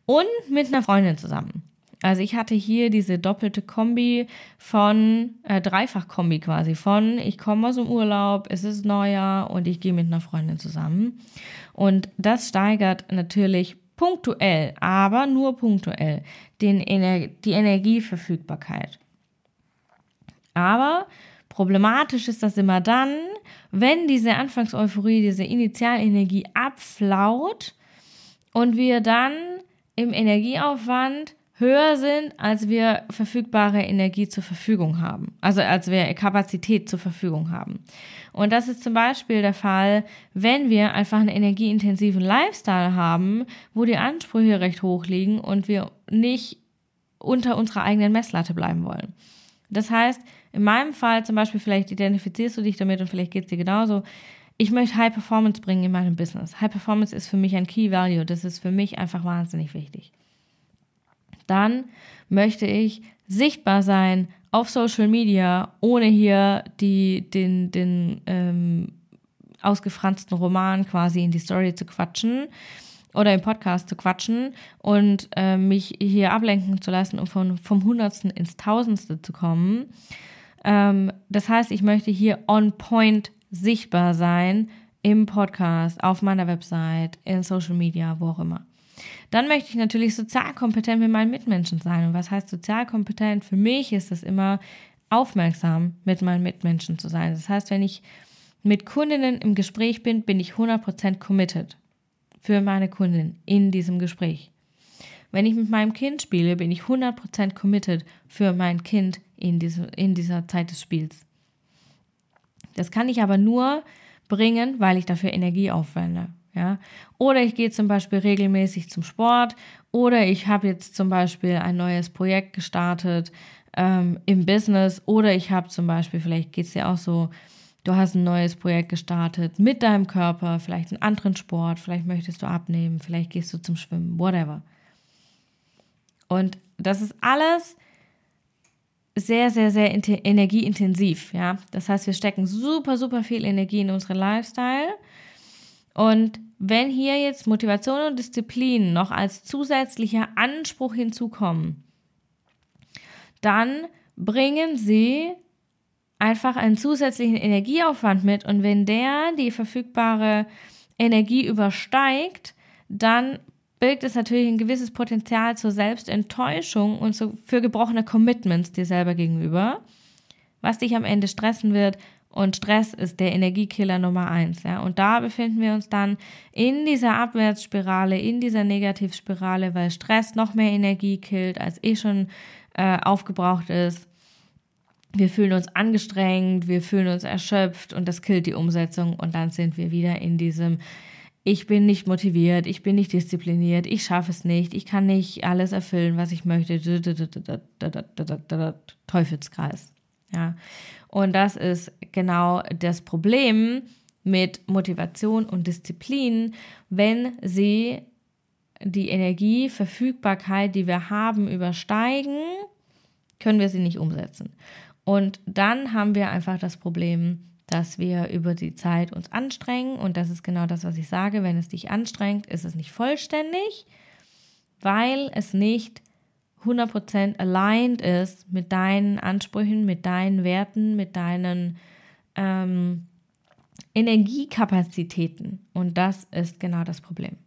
und 0.05 0.25
mit 0.49 0.67
einer 0.67 0.83
Freundin 0.83 1.17
zusammen. 1.17 1.63
Also 2.01 2.21
ich 2.21 2.35
hatte 2.35 2.53
hier 2.53 2.89
diese 2.89 3.17
doppelte 3.17 3.61
Kombi 3.61 4.27
von, 4.57 5.31
äh, 5.43 5.59
Dreifach-Kombi 5.59 6.39
quasi 6.39 6.75
von, 6.75 7.17
ich 7.17 7.37
komme 7.37 7.69
aus 7.69 7.75
dem 7.75 7.87
Urlaub, 7.87 8.47
es 8.51 8.63
ist 8.63 8.85
Neujahr 8.85 9.49
und 9.49 9.67
ich 9.67 9.79
gehe 9.79 9.93
mit 9.93 10.05
einer 10.05 10.21
Freundin 10.21 10.59
zusammen. 10.59 11.19
Und 11.73 12.09
das 12.17 12.49
steigert 12.49 13.11
natürlich 13.11 13.77
punktuell, 13.95 14.73
aber 14.79 15.25
nur 15.25 15.57
punktuell, 15.57 16.21
den 16.61 16.79
Ener 16.79 17.27
die 17.27 17.51
Energieverfügbarkeit. 17.51 18.99
Aber 20.53 21.07
problematisch 21.55 22.27
ist 22.27 22.43
das 22.43 22.57
immer 22.57 22.81
dann, 22.81 23.15
wenn 23.71 24.09
diese 24.09 24.35
Anfangseuphorie, 24.35 25.21
diese 25.21 25.45
Initialenergie 25.45 26.43
abflaut 26.53 27.73
und 28.51 28.75
wir 28.75 28.99
dann 28.99 29.31
im 29.95 30.11
Energieaufwand 30.11 31.33
höher 31.53 31.95
sind, 31.95 32.37
als 32.37 32.67
wir 32.67 33.03
verfügbare 33.09 33.81
Energie 33.81 34.27
zur 34.27 34.43
Verfügung 34.43 34.99
haben. 34.99 35.37
Also 35.39 35.61
als 35.61 35.89
wir 35.89 36.13
Kapazität 36.13 36.89
zur 36.89 36.99
Verfügung 36.99 37.51
haben. 37.51 37.85
Und 38.33 38.51
das 38.51 38.67
ist 38.67 38.83
zum 38.83 38.93
Beispiel 38.93 39.41
der 39.41 39.53
Fall, 39.53 40.03
wenn 40.33 40.69
wir 40.69 40.93
einfach 40.93 41.19
einen 41.19 41.29
energieintensiven 41.29 42.19
Lifestyle 42.19 42.95
haben, 42.95 43.45
wo 43.73 43.85
die 43.85 43.95
Ansprüche 43.95 44.59
recht 44.59 44.83
hoch 44.83 45.05
liegen 45.05 45.39
und 45.39 45.69
wir 45.69 45.89
nicht 46.11 46.57
unter 47.17 47.55
unserer 47.55 47.83
eigenen 47.83 48.11
Messlatte 48.11 48.53
bleiben 48.53 48.83
wollen. 48.83 49.13
Das 49.69 49.89
heißt, 49.89 50.19
in 50.55 50.63
meinem 50.63 50.93
Fall 50.93 51.25
zum 51.25 51.35
Beispiel, 51.35 51.59
vielleicht 51.59 51.91
identifizierst 51.91 52.57
du 52.57 52.61
dich 52.61 52.77
damit 52.77 53.01
und 53.01 53.07
vielleicht 53.07 53.31
geht 53.31 53.45
es 53.45 53.49
dir 53.49 53.57
genauso. 53.57 54.03
Ich 54.57 54.71
möchte 54.71 54.95
High 54.95 55.13
Performance 55.13 55.61
bringen 55.61 55.83
in 55.83 55.91
meinem 55.91 56.15
Business. 56.15 56.61
High 56.61 56.71
Performance 56.71 57.15
ist 57.15 57.27
für 57.27 57.37
mich 57.37 57.55
ein 57.55 57.67
Key 57.67 57.91
Value. 57.91 58.25
Das 58.25 58.45
ist 58.45 58.59
für 58.59 58.71
mich 58.71 58.97
einfach 58.97 59.23
wahnsinnig 59.23 59.73
wichtig 59.73 60.13
dann 61.47 61.85
möchte 62.29 62.65
ich 62.65 63.01
sichtbar 63.27 63.83
sein 63.83 64.27
auf 64.51 64.69
Social 64.69 65.07
Media, 65.07 65.73
ohne 65.81 66.05
hier 66.05 66.63
die, 66.79 67.29
den, 67.29 67.71
den 67.71 68.21
ähm, 68.25 68.93
ausgefransten 69.61 70.37
Roman 70.37 70.85
quasi 70.85 71.23
in 71.23 71.31
die 71.31 71.39
Story 71.39 71.75
zu 71.75 71.85
quatschen 71.85 72.47
oder 73.13 73.33
im 73.33 73.41
Podcast 73.41 73.89
zu 73.89 73.95
quatschen 73.95 74.53
und 74.79 75.29
äh, 75.35 75.57
mich 75.57 75.95
hier 76.01 76.33
ablenken 76.33 76.81
zu 76.81 76.91
lassen, 76.91 77.19
um 77.19 77.27
von, 77.27 77.57
vom 77.57 77.83
Hundertsten 77.83 78.29
ins 78.29 78.57
Tausendste 78.57 79.21
zu 79.21 79.33
kommen. 79.33 79.87
Ähm, 80.65 81.13
das 81.29 81.47
heißt, 81.47 81.71
ich 81.71 81.83
möchte 81.83 82.11
hier 82.11 82.39
on 82.47 82.73
point 82.73 83.31
sichtbar 83.51 84.13
sein 84.15 84.69
im 85.03 85.27
Podcast, 85.27 86.03
auf 86.03 86.23
meiner 86.23 86.47
Website, 86.47 87.19
in 87.23 87.43
Social 87.43 87.75
Media, 87.75 88.19
wo 88.19 88.29
auch 88.29 88.39
immer. 88.39 88.65
Dann 89.29 89.47
möchte 89.47 89.69
ich 89.69 89.75
natürlich 89.75 90.15
sozial 90.15 90.53
kompetent 90.55 90.99
mit 90.99 91.11
meinen 91.11 91.29
Mitmenschen 91.29 91.79
sein. 91.79 92.07
Und 92.07 92.13
was 92.13 92.31
heißt 92.31 92.49
sozial 92.49 92.87
kompetent? 92.87 93.45
Für 93.45 93.55
mich 93.55 93.93
ist 93.93 94.11
es 94.11 94.23
immer 94.23 94.59
aufmerksam 95.09 95.93
mit 96.03 96.23
meinen 96.23 96.41
Mitmenschen 96.41 96.97
zu 96.97 97.09
sein. 97.09 97.33
Das 97.33 97.47
heißt, 97.47 97.69
wenn 97.69 97.83
ich 97.83 98.01
mit 98.63 98.85
Kundinnen 98.85 99.37
im 99.37 99.53
Gespräch 99.53 100.01
bin, 100.01 100.23
bin 100.23 100.39
ich 100.39 100.53
100% 100.53 101.19
committed 101.19 101.77
für 102.39 102.61
meine 102.61 102.89
Kundin 102.89 103.37
in 103.45 103.69
diesem 103.69 103.99
Gespräch. 103.99 104.51
Wenn 105.31 105.45
ich 105.45 105.53
mit 105.53 105.69
meinem 105.69 105.93
Kind 105.93 106.23
spiele, 106.23 106.55
bin 106.55 106.71
ich 106.71 106.83
100% 106.83 107.53
committed 107.53 108.05
für 108.27 108.53
mein 108.53 108.81
Kind 108.81 109.19
in, 109.37 109.59
diese, 109.59 109.85
in 109.95 110.15
dieser 110.15 110.47
Zeit 110.47 110.71
des 110.71 110.81
Spiels. 110.81 111.25
Das 112.75 112.91
kann 112.91 113.09
ich 113.09 113.21
aber 113.21 113.37
nur 113.37 113.83
bringen, 114.27 114.79
weil 114.79 114.97
ich 114.97 115.05
dafür 115.05 115.33
Energie 115.33 115.71
aufwende. 115.71 116.27
Ja? 116.53 116.79
Oder 117.17 117.43
ich 117.43 117.55
gehe 117.55 117.71
zum 117.71 117.87
Beispiel 117.87 118.19
regelmäßig 118.19 118.89
zum 118.89 119.03
Sport 119.03 119.55
oder 119.91 120.25
ich 120.25 120.47
habe 120.47 120.67
jetzt 120.67 120.95
zum 120.95 121.09
Beispiel 121.09 121.55
ein 121.55 121.77
neues 121.77 122.09
Projekt 122.09 122.53
gestartet 122.53 123.31
ähm, 123.77 124.19
im 124.25 124.45
Business 124.45 125.01
oder 125.05 125.33
ich 125.33 125.51
habe 125.51 125.67
zum 125.67 125.87
Beispiel, 125.87 126.19
vielleicht 126.19 126.53
geht 126.53 126.65
es 126.65 126.73
dir 126.73 126.87
auch 126.87 126.97
so, 126.97 127.29
du 127.83 127.95
hast 127.95 128.15
ein 128.15 128.23
neues 128.23 128.55
Projekt 128.55 128.89
gestartet 128.89 129.59
mit 129.59 129.83
deinem 129.83 130.07
Körper, 130.07 130.59
vielleicht 130.59 130.91
einen 130.91 131.01
anderen 131.01 131.35
Sport, 131.35 131.79
vielleicht 131.79 132.05
möchtest 132.05 132.41
du 132.41 132.47
abnehmen, 132.47 132.99
vielleicht 132.99 133.31
gehst 133.31 133.53
du 133.53 133.57
zum 133.57 133.75
Schwimmen, 133.75 134.17
whatever. 134.17 134.61
Und 136.27 136.57
das 136.77 137.01
ist 137.01 137.13
alles 137.21 137.77
sehr, 139.17 139.49
sehr, 139.49 139.71
sehr 139.71 139.93
energieintensiv, 139.93 141.33
ja. 141.33 141.57
Das 141.71 141.87
heißt, 141.87 142.05
wir 142.05 142.13
stecken 142.13 142.47
super, 142.47 142.97
super 142.97 143.23
viel 143.23 143.45
Energie 143.45 143.79
in 143.79 143.89
unseren 143.89 144.17
Lifestyle 144.17 144.93
und 145.93 146.39
wenn 146.59 146.89
hier 146.89 147.21
jetzt 147.21 147.47
Motivation 147.47 148.07
und 148.07 148.19
Disziplin 148.19 148.93
noch 148.93 149.11
als 149.11 149.43
zusätzlicher 149.43 150.29
Anspruch 150.35 150.93
hinzukommen, 150.93 151.83
dann 153.41 153.87
bringen 154.15 154.77
sie 154.77 155.31
einfach 156.19 156.55
einen 156.55 156.77
zusätzlichen 156.77 157.35
Energieaufwand 157.35 158.23
mit 158.23 158.45
und 158.45 158.63
wenn 158.63 158.85
der 158.85 159.33
die 159.37 159.51
verfügbare 159.51 160.45
Energie 160.97 161.45
übersteigt, 161.45 162.55
dann 162.87 163.39
birgt 163.79 164.03
es 164.03 164.15
natürlich 164.15 164.47
ein 164.47 164.57
gewisses 164.57 164.91
Potenzial 164.91 165.57
zur 165.57 165.71
Selbstenttäuschung 165.71 166.99
und 166.99 167.15
für 167.45 167.61
gebrochene 167.61 168.03
Commitments 168.03 168.71
dir 168.71 168.85
selber 168.85 169.15
gegenüber, 169.15 169.81
was 170.61 170.77
dich 170.77 170.95
am 170.95 171.03
Ende 171.03 171.27
stressen 171.27 171.73
wird, 171.73 171.97
und 172.35 172.57
Stress 172.57 172.93
ist 172.93 173.21
der 173.21 173.31
Energiekiller 173.31 173.97
Nummer 173.97 174.29
eins, 174.29 174.63
ja. 174.63 174.81
Und 174.81 174.99
da 174.99 175.21
befinden 175.21 175.61
wir 175.61 175.73
uns 175.73 175.87
dann 175.87 176.17
in 176.51 176.85
dieser 176.85 177.15
Abwärtsspirale, 177.15 178.19
in 178.19 178.41
dieser 178.41 178.65
Negativspirale, 178.65 179.73
weil 179.73 179.89
Stress 179.89 180.35
noch 180.35 180.53
mehr 180.53 180.71
Energie 180.71 181.17
killt, 181.17 181.61
als 181.61 181.81
eh 181.81 181.95
schon 181.95 182.27
äh, 182.73 182.97
aufgebraucht 183.01 183.69
ist. 183.69 184.05
Wir 185.13 185.29
fühlen 185.29 185.53
uns 185.53 185.73
angestrengt, 185.73 186.67
wir 186.67 186.81
fühlen 186.81 187.07
uns 187.07 187.23
erschöpft 187.23 187.93
und 187.93 188.05
das 188.05 188.21
killt 188.21 188.47
die 188.47 188.53
Umsetzung 188.53 189.13
und 189.13 189.33
dann 189.33 189.49
sind 189.49 189.77
wir 189.77 189.91
wieder 189.91 190.21
in 190.21 190.37
diesem 190.37 190.79
ich 191.47 191.67
bin 191.67 191.85
nicht 191.85 192.07
motiviert, 192.07 192.65
ich 192.65 192.81
bin 192.81 192.95
nicht 192.95 193.13
diszipliniert, 193.13 193.85
ich 193.85 194.03
schaffe 194.03 194.31
es 194.31 194.45
nicht, 194.45 194.73
ich 194.73 194.87
kann 194.87 195.05
nicht 195.05 195.43
alles 195.43 195.73
erfüllen, 195.73 196.17
was 196.17 196.31
ich 196.31 196.43
möchte. 196.43 196.81
Teufelskreis. 199.05 199.93
Ja. 200.33 200.55
Und 201.07 201.33
das 201.33 201.55
ist 201.55 201.91
genau 202.11 202.63
das 202.79 203.01
Problem 203.01 203.83
mit 204.23 204.67
Motivation 204.67 205.45
und 205.45 205.67
Disziplin, 205.67 206.55
wenn 206.89 207.33
sie 207.43 207.99
die 208.83 209.09
Energieverfügbarkeit, 209.09 210.73
die 210.73 210.87
wir 210.87 211.11
haben, 211.11 211.47
übersteigen, 211.47 212.39
können 213.39 213.59
wir 213.59 213.69
sie 213.69 213.79
nicht 213.79 213.99
umsetzen. 213.99 214.53
Und 215.03 215.39
dann 215.45 215.93
haben 215.93 216.15
wir 216.15 216.31
einfach 216.31 216.57
das 216.57 216.77
Problem, 216.77 217.39
dass 217.67 217.97
wir 217.97 218.29
über 218.29 218.53
die 218.53 218.75
Zeit 218.75 219.11
uns 219.11 219.31
anstrengen. 219.31 219.97
Und 219.97 220.17
das 220.17 220.29
ist 220.29 220.43
genau 220.43 220.65
das, 220.65 220.83
was 220.83 220.97
ich 220.97 221.07
sage. 221.07 221.43
Wenn 221.43 221.57
es 221.57 221.69
dich 221.69 221.89
anstrengt, 221.89 222.45
ist 222.45 222.65
es 222.65 222.75
nicht 222.75 222.91
vollständig, 222.91 223.85
weil 224.81 225.31
es 225.33 225.53
nicht 225.53 226.01
100% 226.63 227.37
aligned 227.37 228.01
ist 228.01 228.51
mit 228.51 228.71
deinen 228.71 229.19
Ansprüchen, 229.19 229.85
mit 229.85 230.05
deinen 230.05 230.43
Werten, 230.43 230.95
mit 230.95 231.15
deinen 231.15 231.77
ähm, 232.35 233.07
Energiekapazitäten. 233.93 235.65
Und 235.73 235.97
das 235.97 236.25
ist 236.31 236.59
genau 236.59 236.83
das 236.83 237.01
Problem. 237.01 237.37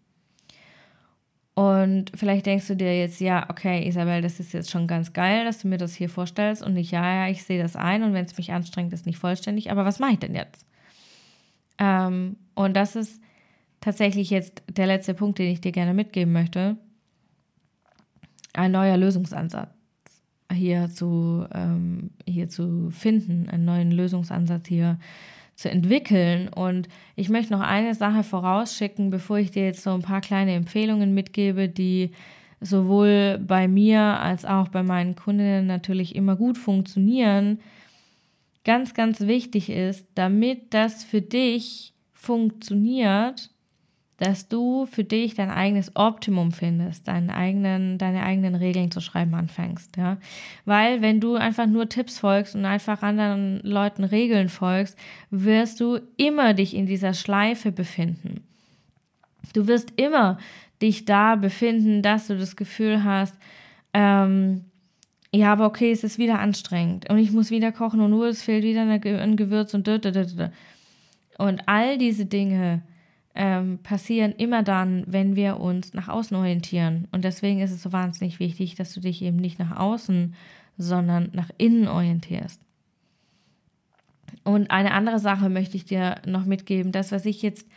Und 1.58 2.12
vielleicht 2.14 2.46
denkst 2.46 2.68
du 2.68 2.76
dir 2.76 2.96
jetzt, 2.96 3.18
ja, 3.18 3.50
okay, 3.50 3.84
Isabel, 3.88 4.22
das 4.22 4.38
ist 4.38 4.52
jetzt 4.52 4.70
schon 4.70 4.86
ganz 4.86 5.12
geil, 5.12 5.44
dass 5.44 5.58
du 5.58 5.66
mir 5.66 5.76
das 5.76 5.92
hier 5.92 6.08
vorstellst. 6.08 6.62
Und 6.62 6.74
nicht, 6.74 6.92
ja, 6.92 7.24
ja, 7.24 7.32
ich 7.32 7.42
sehe 7.42 7.60
das 7.60 7.74
ein. 7.74 8.04
Und 8.04 8.12
wenn 8.12 8.24
es 8.24 8.38
mich 8.38 8.52
anstrengt, 8.52 8.92
ist 8.92 9.06
nicht 9.06 9.18
vollständig, 9.18 9.72
aber 9.72 9.84
was 9.84 9.98
mache 9.98 10.12
ich 10.12 10.18
denn 10.20 10.36
jetzt? 10.36 10.64
Ähm, 11.78 12.36
und 12.54 12.76
das 12.76 12.94
ist 12.94 13.20
tatsächlich 13.80 14.30
jetzt 14.30 14.62
der 14.70 14.86
letzte 14.86 15.14
Punkt, 15.14 15.40
den 15.40 15.50
ich 15.50 15.60
dir 15.60 15.72
gerne 15.72 15.94
mitgeben 15.94 16.32
möchte. 16.32 16.76
Ein 18.52 18.70
neuer 18.70 18.96
Lösungsansatz 18.96 19.70
hier 20.52 20.88
zu, 20.90 21.44
ähm, 21.52 22.10
hier 22.24 22.48
zu 22.48 22.92
finden, 22.92 23.48
einen 23.48 23.64
neuen 23.64 23.90
Lösungsansatz 23.90 24.68
hier 24.68 25.00
zu 25.58 25.68
entwickeln. 25.68 26.48
Und 26.48 26.88
ich 27.16 27.28
möchte 27.28 27.52
noch 27.52 27.60
eine 27.60 27.94
Sache 27.96 28.22
vorausschicken, 28.22 29.10
bevor 29.10 29.38
ich 29.38 29.50
dir 29.50 29.64
jetzt 29.64 29.82
so 29.82 29.92
ein 29.92 30.02
paar 30.02 30.20
kleine 30.20 30.54
Empfehlungen 30.54 31.14
mitgebe, 31.14 31.68
die 31.68 32.12
sowohl 32.60 33.40
bei 33.44 33.66
mir 33.66 34.00
als 34.00 34.44
auch 34.44 34.68
bei 34.68 34.84
meinen 34.84 35.16
Kundinnen 35.16 35.66
natürlich 35.66 36.14
immer 36.14 36.36
gut 36.36 36.58
funktionieren. 36.58 37.58
Ganz, 38.64 38.94
ganz 38.94 39.20
wichtig 39.20 39.68
ist, 39.68 40.06
damit 40.14 40.72
das 40.74 41.02
für 41.02 41.22
dich 41.22 41.92
funktioniert, 42.12 43.50
dass 44.18 44.48
du 44.48 44.86
für 44.86 45.04
dich 45.04 45.34
dein 45.34 45.50
eigenes 45.50 45.94
Optimum 45.94 46.50
findest, 46.50 47.06
deinen 47.06 47.30
eigenen, 47.30 47.98
deine 47.98 48.24
eigenen 48.24 48.56
Regeln 48.56 48.90
zu 48.90 49.00
schreiben 49.00 49.34
anfängst, 49.34 49.96
ja. 49.96 50.18
Weil 50.64 51.02
wenn 51.02 51.20
du 51.20 51.36
einfach 51.36 51.66
nur 51.66 51.88
Tipps 51.88 52.18
folgst 52.18 52.56
und 52.56 52.64
einfach 52.64 53.02
anderen 53.02 53.60
Leuten 53.62 54.02
Regeln 54.02 54.48
folgst, 54.48 54.98
wirst 55.30 55.80
du 55.80 56.00
immer 56.16 56.52
dich 56.52 56.74
in 56.74 56.86
dieser 56.86 57.14
Schleife 57.14 57.70
befinden. 57.70 58.42
Du 59.52 59.68
wirst 59.68 59.92
immer 59.96 60.38
dich 60.82 61.04
da 61.04 61.36
befinden, 61.36 62.02
dass 62.02 62.26
du 62.26 62.36
das 62.36 62.56
Gefühl 62.56 63.04
hast, 63.04 63.36
ähm, 63.94 64.64
ja, 65.32 65.52
aber 65.52 65.66
okay, 65.66 65.92
es 65.92 66.02
ist 66.04 66.18
wieder 66.18 66.40
anstrengend 66.40 67.08
und 67.08 67.18
ich 67.18 67.30
muss 67.30 67.50
wieder 67.50 67.70
kochen 67.70 68.00
und 68.00 68.10
nur 68.10 68.26
es 68.26 68.42
fehlt 68.42 68.64
wieder 68.64 68.82
ein 68.82 69.36
Gewürz 69.36 69.74
und 69.74 69.86
und 71.38 71.62
all 71.66 71.98
diese 71.98 72.26
Dinge 72.26 72.82
ähm, 73.34 73.78
passieren 73.82 74.32
immer 74.32 74.62
dann, 74.62 75.04
wenn 75.06 75.36
wir 75.36 75.60
uns 75.60 75.94
nach 75.94 76.08
außen 76.08 76.36
orientieren. 76.36 77.08
Und 77.12 77.24
deswegen 77.24 77.60
ist 77.60 77.70
es 77.70 77.82
so 77.82 77.92
wahnsinnig 77.92 78.40
wichtig, 78.40 78.74
dass 78.74 78.92
du 78.92 79.00
dich 79.00 79.22
eben 79.22 79.36
nicht 79.36 79.58
nach 79.58 79.76
außen, 79.76 80.34
sondern 80.76 81.30
nach 81.32 81.50
innen 81.58 81.88
orientierst. 81.88 82.60
Und 84.44 84.70
eine 84.70 84.92
andere 84.92 85.18
Sache 85.18 85.48
möchte 85.48 85.76
ich 85.76 85.84
dir 85.84 86.16
noch 86.26 86.44
mitgeben. 86.44 86.92
Das, 86.92 87.12
was 87.12 87.26
ich 87.26 87.42
jetzt 87.42 87.68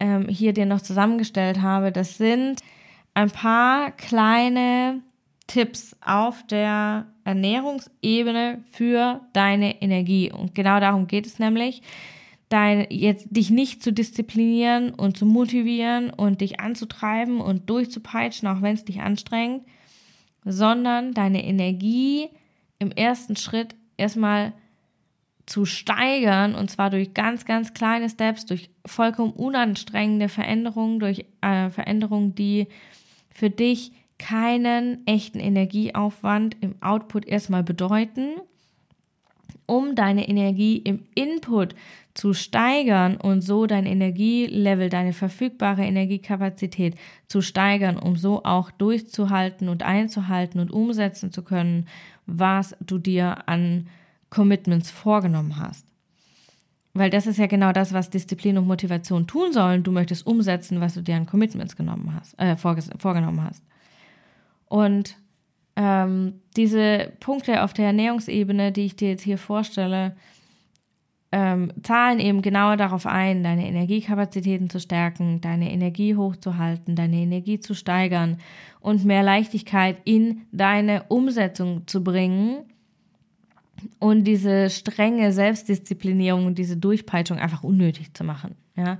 ähm, 0.00 0.28
hier 0.28 0.52
dir 0.52 0.66
noch 0.66 0.80
zusammengestellt 0.80 1.60
habe, 1.60 1.92
das 1.92 2.16
sind 2.16 2.60
ein 3.14 3.30
paar 3.30 3.90
kleine 3.92 5.00
Tipps 5.46 5.96
auf 6.04 6.46
der 6.46 7.06
Ernährungsebene 7.24 8.62
für 8.72 9.20
deine 9.32 9.80
Energie. 9.80 10.32
Und 10.32 10.54
genau 10.54 10.80
darum 10.80 11.06
geht 11.06 11.26
es 11.26 11.38
nämlich, 11.38 11.82
dein, 12.48 12.86
jetzt 12.90 13.26
dich 13.30 13.50
nicht 13.50 13.82
zu 13.82 13.92
disziplinieren 13.92 14.90
und 14.90 15.16
zu 15.16 15.26
motivieren 15.26 16.10
und 16.10 16.40
dich 16.40 16.60
anzutreiben 16.60 17.40
und 17.40 17.68
durchzupeitschen, 17.68 18.48
auch 18.48 18.62
wenn 18.62 18.74
es 18.74 18.84
dich 18.84 19.00
anstrengt, 19.00 19.64
sondern 20.44 21.12
deine 21.12 21.44
Energie 21.44 22.28
im 22.78 22.92
ersten 22.92 23.36
Schritt 23.36 23.74
erstmal 23.96 24.52
zu 25.46 25.64
steigern 25.64 26.54
und 26.54 26.70
zwar 26.70 26.90
durch 26.90 27.14
ganz, 27.14 27.44
ganz 27.44 27.72
kleine 27.72 28.10
Steps, 28.10 28.46
durch 28.46 28.70
vollkommen 28.84 29.32
unanstrengende 29.32 30.28
Veränderungen, 30.28 30.98
durch 30.98 31.24
äh, 31.40 31.70
Veränderungen, 31.70 32.34
die 32.34 32.66
für 33.30 33.50
dich 33.50 33.92
keinen 34.18 35.06
echten 35.06 35.38
Energieaufwand 35.38 36.56
im 36.60 36.80
Output 36.82 37.26
erstmal 37.26 37.62
bedeuten, 37.62 38.36
um 39.66 39.94
deine 39.94 40.28
Energie 40.28 40.78
im 40.78 41.04
Input 41.14 41.74
zu 42.14 42.32
steigern 42.32 43.16
und 43.16 43.42
so 43.42 43.66
dein 43.66 43.84
Energielevel, 43.84 44.88
deine 44.88 45.12
verfügbare 45.12 45.84
Energiekapazität 45.84 46.96
zu 47.26 47.42
steigern, 47.42 47.98
um 47.98 48.16
so 48.16 48.42
auch 48.44 48.70
durchzuhalten 48.70 49.68
und 49.68 49.82
einzuhalten 49.82 50.60
und 50.60 50.70
umsetzen 50.70 51.30
zu 51.30 51.42
können, 51.42 51.86
was 52.26 52.74
du 52.80 52.98
dir 52.98 53.48
an 53.48 53.88
Commitments 54.30 54.90
vorgenommen 54.90 55.58
hast. 55.60 55.84
Weil 56.94 57.10
das 57.10 57.26
ist 57.26 57.36
ja 57.36 57.46
genau 57.46 57.72
das, 57.72 57.92
was 57.92 58.08
Disziplin 58.08 58.56
und 58.56 58.66
Motivation 58.66 59.26
tun 59.26 59.52
sollen. 59.52 59.82
Du 59.82 59.92
möchtest 59.92 60.26
umsetzen, 60.26 60.80
was 60.80 60.94
du 60.94 61.02
dir 61.02 61.16
an 61.16 61.26
Commitments 61.26 61.76
genommen 61.76 62.14
hast, 62.14 62.38
äh, 62.38 62.56
vorgenommen 62.56 63.44
hast. 63.44 63.62
Und 64.68 65.16
ähm, 65.76 66.40
diese 66.56 67.12
Punkte 67.20 67.62
auf 67.62 67.74
der 67.74 67.86
Ernährungsebene, 67.86 68.72
die 68.72 68.86
ich 68.86 68.96
dir 68.96 69.10
jetzt 69.10 69.22
hier 69.22 69.38
vorstelle, 69.38 70.16
ähm, 71.32 71.70
zahlen 71.82 72.18
eben 72.18 72.40
genauer 72.40 72.76
darauf 72.76 73.06
ein, 73.06 73.42
deine 73.42 73.66
Energiekapazitäten 73.66 74.70
zu 74.70 74.80
stärken, 74.80 75.40
deine 75.40 75.70
Energie 75.70 76.14
hochzuhalten, 76.14 76.96
deine 76.96 77.16
Energie 77.16 77.60
zu 77.60 77.74
steigern 77.74 78.38
und 78.80 79.04
mehr 79.04 79.22
Leichtigkeit 79.22 79.98
in 80.04 80.42
deine 80.52 81.02
Umsetzung 81.08 81.86
zu 81.86 82.02
bringen 82.02 82.64
und 83.98 84.24
diese 84.24 84.70
strenge 84.70 85.32
Selbstdisziplinierung 85.32 86.46
und 86.46 86.58
diese 86.58 86.76
Durchpeitschung 86.76 87.38
einfach 87.38 87.64
unnötig 87.64 88.14
zu 88.14 88.24
machen. 88.24 88.54
Ja. 88.76 88.98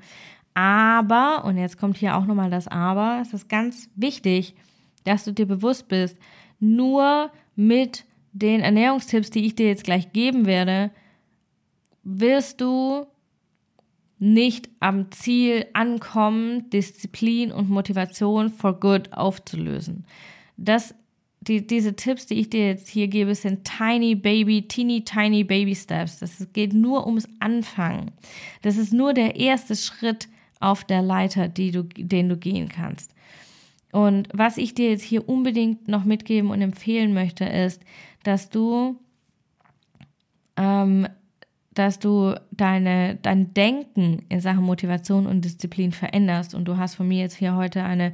Aber, 0.53 1.45
und 1.45 1.57
jetzt 1.59 1.79
kommt 1.79 1.97
hier 1.97 2.17
auch 2.17 2.27
nochmal 2.27 2.51
das 2.51 2.67
Aber, 2.69 3.21
es 3.23 3.33
ist 3.33 3.49
ganz 3.49 3.89
wichtig, 3.95 4.55
dass 5.05 5.25
du 5.25 5.33
dir 5.33 5.47
bewusst 5.47 5.89
bist, 5.89 6.19
nur 6.59 7.31
mit 7.55 8.05
den 8.33 8.61
Ernährungstipps, 8.61 9.31
die 9.31 9.47
ich 9.47 9.55
dir 9.55 9.67
jetzt 9.67 9.85
gleich 9.85 10.13
geben 10.13 10.47
werde, 10.47 10.91
wirst 12.03 12.61
du 12.61 13.07
nicht 14.19 14.69
am 14.81 15.11
Ziel 15.11 15.67
ankommen, 15.73 16.71
Disziplin 16.71 17.53
und 17.53 17.69
Motivation 17.69 18.51
for 18.51 18.79
good 18.79 19.13
aufzulösen. 19.13 20.07
Das 20.57 20.95
die, 21.49 21.67
diese 21.67 21.95
Tipps, 21.95 22.27
die 22.27 22.41
ich 22.41 22.51
dir 22.51 22.67
jetzt 22.67 22.89
hier 22.89 23.09
gebe, 23.09 23.35
sind 23.35 23.65
tiny 23.65 24.15
baby, 24.15 24.63
teeny 24.67 25.05
tiny 25.05 25.45
baby 25.45 25.75
steps. 25.75 26.19
Das 26.19 26.47
geht 26.53 26.73
nur 26.73 27.07
ums 27.07 27.29
Anfangen. 27.39 28.11
Das 28.63 28.77
ist 28.77 28.93
nur 28.93 29.15
der 29.15 29.37
erste 29.37 29.77
Schritt 29.77 30.29
auf 30.61 30.85
der 30.85 31.03
Leiter, 31.03 31.49
die 31.49 31.71
du, 31.71 31.85
den 31.85 32.29
du 32.29 32.37
gehen 32.37 32.69
kannst. 32.69 33.13
Und 33.97 34.29
was 34.35 34.59
ich 34.59 34.75
dir 34.75 34.91
jetzt 34.91 35.05
hier 35.05 35.27
unbedingt 35.27 35.89
noch 35.89 36.05
mitgeben 36.05 36.51
und 36.51 36.61
empfehlen 36.61 37.15
möchte, 37.15 37.47
ist, 37.47 37.81
dass 38.25 38.51
du, 38.51 39.01
ähm, 40.59 41.09
dass 41.73 41.99
du 41.99 42.35
deine, 42.51 43.17
dein 43.23 43.55
Denken 43.55 44.27
in 44.29 44.43
Sachen 44.43 44.65
Motivation 44.65 45.27
und 45.27 45.47
Disziplin 45.47 45.93
veränderst. 45.93 46.55
Und 46.55 46.69
du 46.69 46.77
hast 46.77 46.97
von 46.97 47.09
mir 47.09 47.21
jetzt 47.21 47.37
hier 47.37 47.57
heute 47.57 47.85
eine 47.85 48.13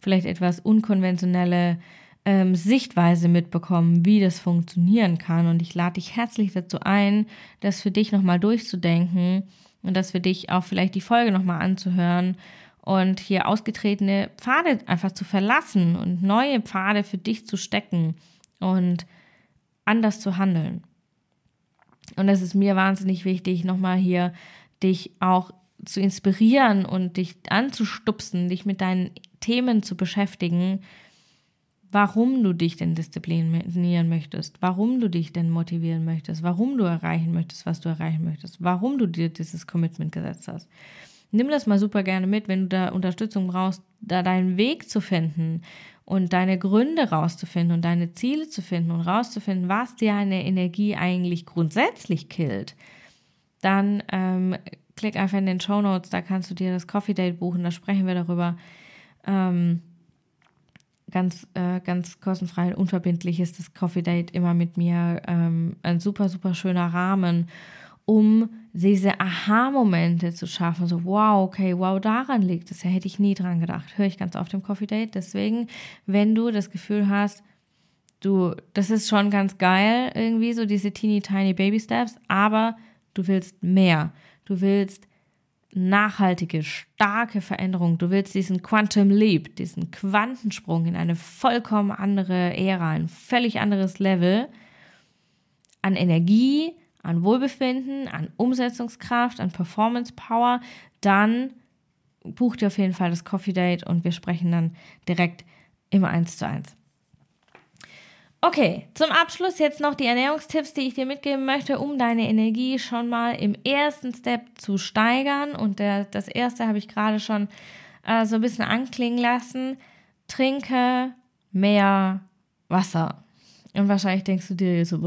vielleicht 0.00 0.24
etwas 0.24 0.60
unkonventionelle 0.60 1.76
ähm, 2.24 2.54
Sichtweise 2.54 3.28
mitbekommen, 3.28 4.06
wie 4.06 4.18
das 4.18 4.38
funktionieren 4.38 5.18
kann. 5.18 5.46
Und 5.46 5.60
ich 5.60 5.74
lade 5.74 6.00
dich 6.00 6.16
herzlich 6.16 6.54
dazu 6.54 6.80
ein, 6.80 7.26
das 7.60 7.82
für 7.82 7.90
dich 7.90 8.12
nochmal 8.12 8.40
durchzudenken 8.40 9.42
und 9.82 9.94
das 9.94 10.12
für 10.12 10.20
dich 10.20 10.48
auch 10.48 10.64
vielleicht 10.64 10.94
die 10.94 11.02
Folge 11.02 11.32
nochmal 11.32 11.60
anzuhören 11.60 12.38
und 12.82 13.20
hier 13.20 13.48
ausgetretene 13.48 14.30
Pfade 14.36 14.80
einfach 14.86 15.12
zu 15.12 15.24
verlassen 15.24 15.96
und 15.96 16.22
neue 16.22 16.60
Pfade 16.60 17.04
für 17.04 17.18
dich 17.18 17.46
zu 17.46 17.56
stecken 17.56 18.16
und 18.58 19.06
anders 19.84 20.20
zu 20.20 20.36
handeln. 20.36 20.82
Und 22.16 22.28
es 22.28 22.42
ist 22.42 22.54
mir 22.54 22.76
wahnsinnig 22.76 23.24
wichtig, 23.24 23.64
nochmal 23.64 23.96
hier 23.96 24.34
dich 24.82 25.12
auch 25.20 25.52
zu 25.84 26.00
inspirieren 26.00 26.84
und 26.84 27.16
dich 27.16 27.36
anzustupsen, 27.48 28.48
dich 28.48 28.66
mit 28.66 28.80
deinen 28.80 29.10
Themen 29.40 29.82
zu 29.82 29.96
beschäftigen, 29.96 30.80
warum 31.90 32.42
du 32.42 32.52
dich 32.52 32.76
denn 32.76 32.94
disziplinieren 32.94 34.08
möchtest, 34.08 34.60
warum 34.60 35.00
du 35.00 35.08
dich 35.08 35.32
denn 35.32 35.50
motivieren 35.50 36.04
möchtest, 36.04 36.42
warum 36.42 36.78
du 36.78 36.84
erreichen 36.84 37.32
möchtest, 37.32 37.66
was 37.66 37.80
du 37.80 37.88
erreichen 37.88 38.24
möchtest, 38.24 38.62
warum 38.62 38.98
du 38.98 39.06
dir 39.06 39.28
dieses 39.28 39.66
Commitment 39.66 40.10
gesetzt 40.10 40.48
hast. 40.48 40.68
Nimm 41.32 41.48
das 41.48 41.66
mal 41.66 41.78
super 41.78 42.02
gerne 42.02 42.26
mit, 42.26 42.46
wenn 42.46 42.62
du 42.62 42.68
da 42.68 42.88
Unterstützung 42.90 43.48
brauchst, 43.48 43.82
da 44.00 44.22
deinen 44.22 44.56
Weg 44.56 44.88
zu 44.88 45.00
finden 45.00 45.62
und 46.04 46.32
deine 46.32 46.58
Gründe 46.58 47.10
rauszufinden 47.10 47.76
und 47.76 47.84
deine 47.84 48.12
Ziele 48.12 48.48
zu 48.48 48.60
finden 48.60 48.90
und 48.90 49.00
rauszufinden, 49.00 49.68
was 49.68 49.96
dir 49.96 50.14
eine 50.14 50.44
Energie 50.44 50.94
eigentlich 50.94 51.46
grundsätzlich 51.46 52.28
killt. 52.28 52.76
Dann 53.62 54.02
ähm, 54.12 54.56
klick 54.96 55.16
einfach 55.16 55.38
in 55.38 55.46
den 55.46 55.60
Show 55.60 55.80
Notes, 55.80 56.10
da 56.10 56.20
kannst 56.20 56.50
du 56.50 56.54
dir 56.54 56.72
das 56.72 56.86
Coffee 56.86 57.14
Date 57.14 57.38
buchen, 57.38 57.64
da 57.64 57.70
sprechen 57.70 58.06
wir 58.06 58.14
darüber. 58.14 58.56
Ähm, 59.26 59.80
ganz, 61.10 61.46
äh, 61.54 61.80
ganz 61.80 62.20
kostenfrei 62.20 62.68
und 62.68 62.74
unverbindlich 62.74 63.38
ist 63.38 63.58
das 63.58 63.72
Coffee 63.72 64.02
Date 64.02 64.32
immer 64.32 64.54
mit 64.54 64.76
mir 64.76 65.22
ähm, 65.28 65.76
ein 65.82 66.00
super, 66.00 66.28
super 66.28 66.54
schöner 66.54 66.92
Rahmen, 66.92 67.48
um 68.04 68.50
diese 68.72 69.20
Aha-Momente 69.20 70.32
zu 70.32 70.46
schaffen. 70.46 70.86
So, 70.86 71.04
wow, 71.04 71.46
okay, 71.46 71.76
wow, 71.76 72.00
daran 72.00 72.42
liegt 72.42 72.70
es. 72.70 72.82
Ja, 72.82 72.90
hätte 72.90 73.06
ich 73.06 73.18
nie 73.18 73.34
dran 73.34 73.60
gedacht. 73.60 73.98
Höre 73.98 74.06
ich 74.06 74.18
ganz 74.18 74.34
oft 74.34 74.54
im 74.54 74.62
Coffee 74.62 74.86
Date. 74.86 75.14
Deswegen, 75.14 75.68
wenn 76.06 76.34
du 76.34 76.50
das 76.50 76.70
Gefühl 76.70 77.08
hast, 77.08 77.42
du, 78.20 78.54
das 78.72 78.90
ist 78.90 79.08
schon 79.08 79.30
ganz 79.30 79.58
geil, 79.58 80.12
irgendwie, 80.14 80.54
so 80.54 80.64
diese 80.64 80.92
teeny 80.92 81.20
tiny 81.20 81.52
Baby 81.52 81.80
Steps, 81.80 82.16
aber 82.28 82.76
du 83.14 83.26
willst 83.26 83.62
mehr. 83.62 84.12
Du 84.46 84.60
willst 84.60 85.06
nachhaltige, 85.74 86.62
starke 86.62 87.40
Veränderung. 87.40 87.98
Du 87.98 88.10
willst 88.10 88.34
diesen 88.34 88.62
Quantum 88.62 89.10
Leap, 89.10 89.56
diesen 89.56 89.90
Quantensprung 89.90 90.86
in 90.86 90.96
eine 90.96 91.16
vollkommen 91.16 91.90
andere 91.90 92.56
Ära, 92.56 92.90
ein 92.90 93.08
völlig 93.08 93.60
anderes 93.60 93.98
Level 93.98 94.48
an 95.82 95.96
Energie, 95.96 96.72
an 97.02 97.22
Wohlbefinden, 97.22 98.08
an 98.08 98.30
Umsetzungskraft, 98.36 99.40
an 99.40 99.50
Performance 99.50 100.12
Power, 100.14 100.60
dann 101.00 101.52
buch 102.24 102.56
dir 102.56 102.68
auf 102.68 102.78
jeden 102.78 102.94
Fall 102.94 103.10
das 103.10 103.24
Coffee 103.24 103.52
Date 103.52 103.86
und 103.86 104.04
wir 104.04 104.12
sprechen 104.12 104.52
dann 104.52 104.76
direkt 105.08 105.44
immer 105.90 106.08
eins 106.08 106.36
zu 106.36 106.46
eins. 106.46 106.76
Okay, 108.44 108.88
zum 108.94 109.10
Abschluss 109.10 109.60
jetzt 109.60 109.78
noch 109.78 109.94
die 109.94 110.06
Ernährungstipps, 110.06 110.74
die 110.74 110.80
ich 110.80 110.94
dir 110.94 111.06
mitgeben 111.06 111.44
möchte, 111.44 111.78
um 111.78 111.96
deine 111.96 112.28
Energie 112.28 112.80
schon 112.80 113.08
mal 113.08 113.36
im 113.36 113.54
ersten 113.64 114.12
Step 114.12 114.42
zu 114.56 114.78
steigern. 114.78 115.54
Und 115.54 115.78
der, 115.78 116.06
das 116.06 116.26
erste 116.26 116.66
habe 116.66 116.78
ich 116.78 116.88
gerade 116.88 117.20
schon 117.20 117.46
äh, 118.04 118.26
so 118.26 118.34
ein 118.34 118.40
bisschen 118.40 118.64
anklingen 118.64 119.20
lassen. 119.20 119.76
Trinke 120.26 121.12
mehr 121.52 122.20
Wasser. 122.68 123.22
Und 123.74 123.88
wahrscheinlich 123.88 124.24
denkst 124.24 124.48
du 124.48 124.54
dir 124.54 124.84
so, 124.86 124.98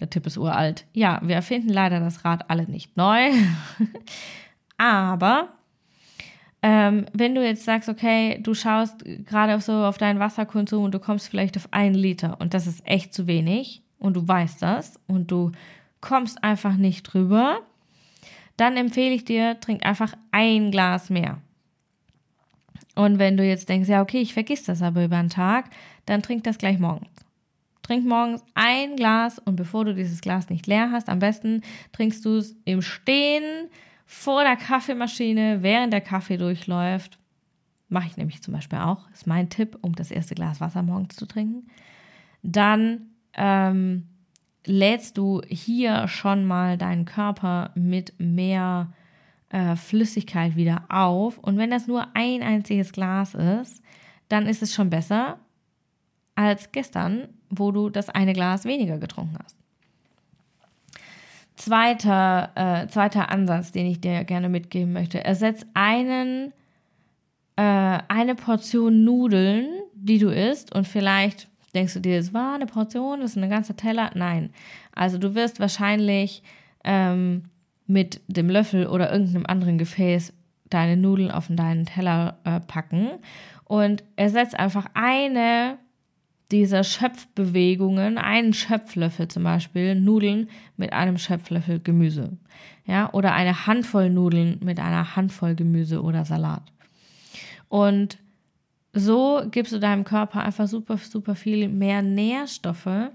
der 0.00 0.10
Tipp 0.10 0.26
ist 0.26 0.36
uralt. 0.36 0.84
Ja, 0.92 1.20
wir 1.22 1.34
erfinden 1.34 1.70
leider 1.70 2.00
das 2.00 2.24
Rad 2.24 2.50
alle 2.50 2.64
nicht 2.64 2.96
neu. 2.96 3.30
Aber 4.78 5.48
ähm, 6.62 7.06
wenn 7.12 7.34
du 7.34 7.44
jetzt 7.44 7.64
sagst, 7.64 7.88
okay, 7.88 8.38
du 8.42 8.54
schaust 8.54 9.04
gerade 9.04 9.60
so 9.60 9.72
auf 9.84 9.98
deinen 9.98 10.18
Wasserkonsum 10.18 10.84
und 10.84 10.92
du 10.92 10.98
kommst 10.98 11.28
vielleicht 11.28 11.56
auf 11.56 11.68
einen 11.70 11.94
Liter 11.94 12.40
und 12.40 12.54
das 12.54 12.66
ist 12.66 12.86
echt 12.86 13.14
zu 13.14 13.26
wenig 13.26 13.82
und 13.98 14.14
du 14.14 14.26
weißt 14.26 14.62
das 14.62 14.98
und 15.06 15.30
du 15.30 15.52
kommst 16.00 16.42
einfach 16.42 16.76
nicht 16.76 17.02
drüber, 17.04 17.60
dann 18.56 18.76
empfehle 18.76 19.14
ich 19.14 19.24
dir, 19.24 19.60
trink 19.60 19.84
einfach 19.84 20.14
ein 20.30 20.70
Glas 20.70 21.10
mehr. 21.10 21.38
Und 22.94 23.18
wenn 23.18 23.36
du 23.36 23.44
jetzt 23.44 23.68
denkst, 23.68 23.88
ja, 23.88 24.00
okay, 24.00 24.20
ich 24.20 24.32
vergiss 24.32 24.64
das 24.64 24.80
aber 24.82 25.04
über 25.04 25.18
den 25.18 25.28
Tag, 25.28 25.70
dann 26.06 26.22
trink 26.22 26.44
das 26.44 26.58
gleich 26.58 26.78
morgens. 26.78 27.25
Trink 27.86 28.04
morgens 28.04 28.42
ein 28.54 28.96
Glas 28.96 29.38
und 29.38 29.54
bevor 29.54 29.84
du 29.84 29.94
dieses 29.94 30.20
Glas 30.20 30.50
nicht 30.50 30.66
leer 30.66 30.90
hast, 30.90 31.08
am 31.08 31.20
besten 31.20 31.62
trinkst 31.92 32.24
du 32.24 32.38
es 32.38 32.56
im 32.64 32.82
Stehen 32.82 33.68
vor 34.04 34.42
der 34.42 34.56
Kaffeemaschine, 34.56 35.62
während 35.62 35.92
der 35.92 36.00
Kaffee 36.00 36.36
durchläuft. 36.36 37.20
Mache 37.88 38.08
ich 38.08 38.16
nämlich 38.16 38.42
zum 38.42 38.54
Beispiel 38.54 38.80
auch. 38.80 39.08
Ist 39.12 39.28
mein 39.28 39.50
Tipp, 39.50 39.78
um 39.82 39.94
das 39.94 40.10
erste 40.10 40.34
Glas 40.34 40.60
Wasser 40.60 40.82
morgens 40.82 41.14
zu 41.14 41.26
trinken. 41.26 41.68
Dann 42.42 43.10
ähm, 43.34 44.08
lädst 44.64 45.16
du 45.16 45.42
hier 45.48 46.08
schon 46.08 46.44
mal 46.44 46.76
deinen 46.76 47.04
Körper 47.04 47.70
mit 47.76 48.14
mehr 48.18 48.92
äh, 49.50 49.76
Flüssigkeit 49.76 50.56
wieder 50.56 50.86
auf. 50.88 51.38
Und 51.38 51.56
wenn 51.56 51.70
das 51.70 51.86
nur 51.86 52.08
ein 52.16 52.42
einziges 52.42 52.90
Glas 52.90 53.34
ist, 53.34 53.80
dann 54.28 54.46
ist 54.46 54.62
es 54.64 54.74
schon 54.74 54.90
besser 54.90 55.38
als 56.36 56.70
gestern, 56.70 57.28
wo 57.50 57.72
du 57.72 57.90
das 57.90 58.08
eine 58.08 58.32
Glas 58.32 58.64
weniger 58.64 58.98
getrunken 58.98 59.38
hast. 59.42 59.56
Zweiter, 61.56 62.50
äh, 62.54 62.86
zweiter 62.88 63.30
Ansatz, 63.30 63.72
den 63.72 63.86
ich 63.86 64.00
dir 64.00 64.24
gerne 64.24 64.48
mitgeben 64.48 64.92
möchte. 64.92 65.24
Ersetz 65.24 65.64
einen, 65.72 66.52
äh, 67.56 67.62
eine 68.08 68.34
Portion 68.34 69.04
Nudeln, 69.04 69.66
die 69.94 70.18
du 70.18 70.28
isst 70.28 70.74
und 70.74 70.86
vielleicht 70.86 71.48
denkst 71.74 71.94
du 71.94 72.00
dir, 72.00 72.18
es 72.18 72.34
war 72.34 72.54
eine 72.54 72.66
Portion, 72.66 73.20
das 73.20 73.30
ist 73.30 73.42
ein 73.42 73.50
ganzer 73.50 73.76
Teller. 73.76 74.10
Nein. 74.14 74.50
Also 74.94 75.18
du 75.18 75.34
wirst 75.34 75.58
wahrscheinlich 75.58 76.42
ähm, 76.84 77.44
mit 77.86 78.20
dem 78.28 78.50
Löffel 78.50 78.86
oder 78.86 79.10
irgendeinem 79.10 79.46
anderen 79.46 79.78
Gefäß 79.78 80.32
deine 80.68 80.96
Nudeln 80.96 81.30
auf 81.30 81.46
deinen 81.48 81.86
Teller 81.86 82.38
äh, 82.44 82.60
packen 82.60 83.10
und 83.64 84.04
ersetzt 84.16 84.58
einfach 84.58 84.86
eine 84.94 85.78
dieser 86.52 86.84
Schöpfbewegungen, 86.84 88.18
einen 88.18 88.52
Schöpflöffel 88.52 89.28
zum 89.28 89.42
Beispiel 89.42 89.94
Nudeln 89.94 90.48
mit 90.76 90.92
einem 90.92 91.18
Schöpflöffel 91.18 91.80
Gemüse. 91.80 92.36
Ja, 92.86 93.12
oder 93.12 93.34
eine 93.34 93.66
Handvoll 93.66 94.10
Nudeln 94.10 94.60
mit 94.62 94.78
einer 94.78 95.16
Handvoll 95.16 95.56
Gemüse 95.56 96.02
oder 96.02 96.24
Salat. 96.24 96.62
Und 97.68 98.18
so 98.92 99.42
gibst 99.50 99.72
du 99.72 99.80
deinem 99.80 100.04
Körper 100.04 100.42
einfach 100.42 100.68
super, 100.68 100.98
super 100.98 101.34
viel 101.34 101.68
mehr 101.68 102.00
Nährstoffe. 102.02 103.10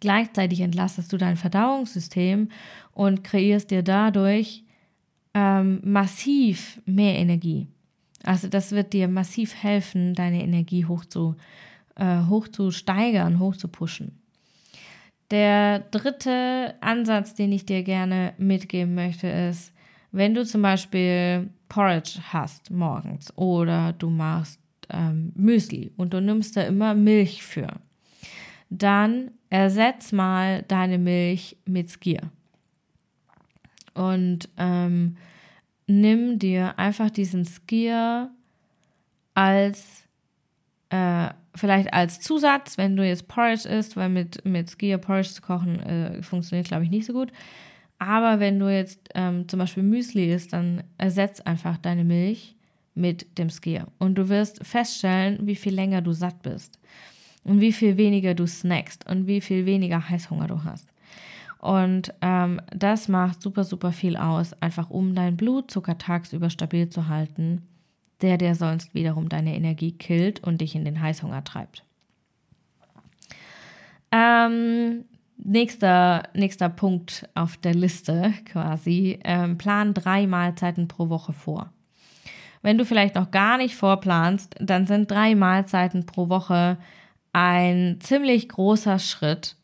Gleichzeitig 0.00 0.60
entlastest 0.60 1.12
du 1.12 1.16
dein 1.16 1.36
Verdauungssystem 1.36 2.50
und 2.92 3.24
kreierst 3.24 3.70
dir 3.70 3.82
dadurch 3.82 4.64
ähm, 5.32 5.80
massiv 5.84 6.82
mehr 6.84 7.14
Energie. 7.14 7.68
Also 8.24 8.48
das 8.48 8.72
wird 8.72 8.92
dir 8.92 9.06
massiv 9.06 9.54
helfen, 9.54 10.14
deine 10.14 10.42
Energie 10.42 10.84
hoch 10.84 11.04
zu, 11.04 11.36
äh, 11.96 12.24
hoch 12.28 12.48
zu 12.48 12.70
steigern, 12.70 13.38
hoch 13.38 13.56
zu 13.56 13.68
pushen. 13.68 14.20
Der 15.30 15.80
dritte 15.80 16.74
Ansatz, 16.80 17.34
den 17.34 17.50
ich 17.50 17.66
dir 17.66 17.82
gerne 17.82 18.32
mitgeben 18.38 18.94
möchte, 18.94 19.26
ist, 19.26 19.72
wenn 20.12 20.34
du 20.34 20.44
zum 20.46 20.62
Beispiel 20.62 21.50
Porridge 21.68 22.20
hast 22.32 22.70
morgens 22.70 23.36
oder 23.36 23.92
du 23.92 24.08
machst 24.08 24.60
ähm, 24.88 25.32
Müsli 25.34 25.90
und 25.96 26.14
du 26.14 26.20
nimmst 26.20 26.56
da 26.56 26.62
immer 26.62 26.94
Milch 26.94 27.42
für, 27.42 27.68
dann 28.70 29.32
ersetz 29.50 30.12
mal 30.12 30.62
deine 30.62 30.98
Milch 30.98 31.56
mit 31.66 31.90
Skier. 31.90 32.30
Und 33.94 34.48
ähm, 34.58 35.16
nimm 35.86 36.38
dir 36.38 36.78
einfach 36.78 37.10
diesen 37.10 37.44
Skier 37.44 38.30
als 39.34 40.04
äh, 40.90 41.28
vielleicht 41.56 41.92
als 41.92 42.20
Zusatz, 42.20 42.78
wenn 42.78 42.96
du 42.96 43.06
jetzt 43.06 43.28
Porridge 43.28 43.68
isst, 43.68 43.96
weil 43.96 44.08
mit, 44.08 44.44
mit 44.44 44.70
Skier 44.70 44.98
Porridge 44.98 45.30
zu 45.30 45.42
kochen 45.42 45.80
äh, 45.80 46.22
funktioniert, 46.22 46.68
glaube 46.68 46.84
ich, 46.84 46.90
nicht 46.90 47.06
so 47.06 47.12
gut. 47.12 47.32
Aber 47.98 48.40
wenn 48.40 48.58
du 48.58 48.68
jetzt 48.68 49.08
ähm, 49.14 49.48
zum 49.48 49.58
Beispiel 49.58 49.82
Müsli 49.82 50.32
isst, 50.32 50.52
dann 50.52 50.82
ersetz 50.98 51.40
einfach 51.40 51.78
deine 51.78 52.04
Milch 52.04 52.54
mit 52.94 53.38
dem 53.38 53.50
Skier. 53.50 53.86
Und 53.98 54.16
du 54.16 54.28
wirst 54.28 54.64
feststellen, 54.64 55.46
wie 55.46 55.56
viel 55.56 55.74
länger 55.74 56.02
du 56.02 56.12
satt 56.12 56.42
bist. 56.42 56.78
Und 57.44 57.60
wie 57.60 57.72
viel 57.72 57.96
weniger 57.96 58.34
du 58.34 58.46
snackst 58.46 59.08
und 59.08 59.26
wie 59.26 59.40
viel 59.40 59.66
weniger 59.66 60.08
Heißhunger 60.08 60.48
du 60.48 60.64
hast. 60.64 60.88
Und 61.58 62.12
ähm, 62.20 62.60
das 62.74 63.08
macht 63.08 63.40
super, 63.40 63.64
super 63.64 63.92
viel 63.92 64.16
aus, 64.16 64.52
einfach 64.60 64.90
um 64.90 65.14
deinen 65.14 65.36
Blutzucker 65.36 65.96
tagsüber 65.96 66.50
stabil 66.50 66.88
zu 66.88 67.08
halten, 67.08 67.62
der 68.22 68.38
dir 68.38 68.54
sonst 68.54 68.94
wiederum 68.94 69.28
deine 69.28 69.54
Energie 69.54 69.92
killt 69.92 70.42
und 70.42 70.60
dich 70.60 70.74
in 70.74 70.84
den 70.84 71.00
Heißhunger 71.00 71.44
treibt. 71.44 71.84
Ähm, 74.12 75.04
nächster, 75.36 76.22
nächster 76.34 76.68
Punkt 76.68 77.28
auf 77.34 77.56
der 77.56 77.74
Liste 77.74 78.32
quasi, 78.46 79.18
ähm, 79.24 79.58
plan 79.58 79.94
drei 79.94 80.26
Mahlzeiten 80.26 80.88
pro 80.88 81.08
Woche 81.08 81.32
vor. 81.32 81.72
Wenn 82.62 82.78
du 82.78 82.84
vielleicht 82.84 83.14
noch 83.14 83.30
gar 83.30 83.58
nicht 83.58 83.76
vorplanst, 83.76 84.54
dann 84.58 84.86
sind 84.86 85.10
drei 85.10 85.34
Mahlzeiten 85.34 86.06
pro 86.06 86.28
Woche 86.28 86.78
ein 87.32 87.98
ziemlich 88.00 88.48
großer 88.48 88.98
Schritt 88.98 89.56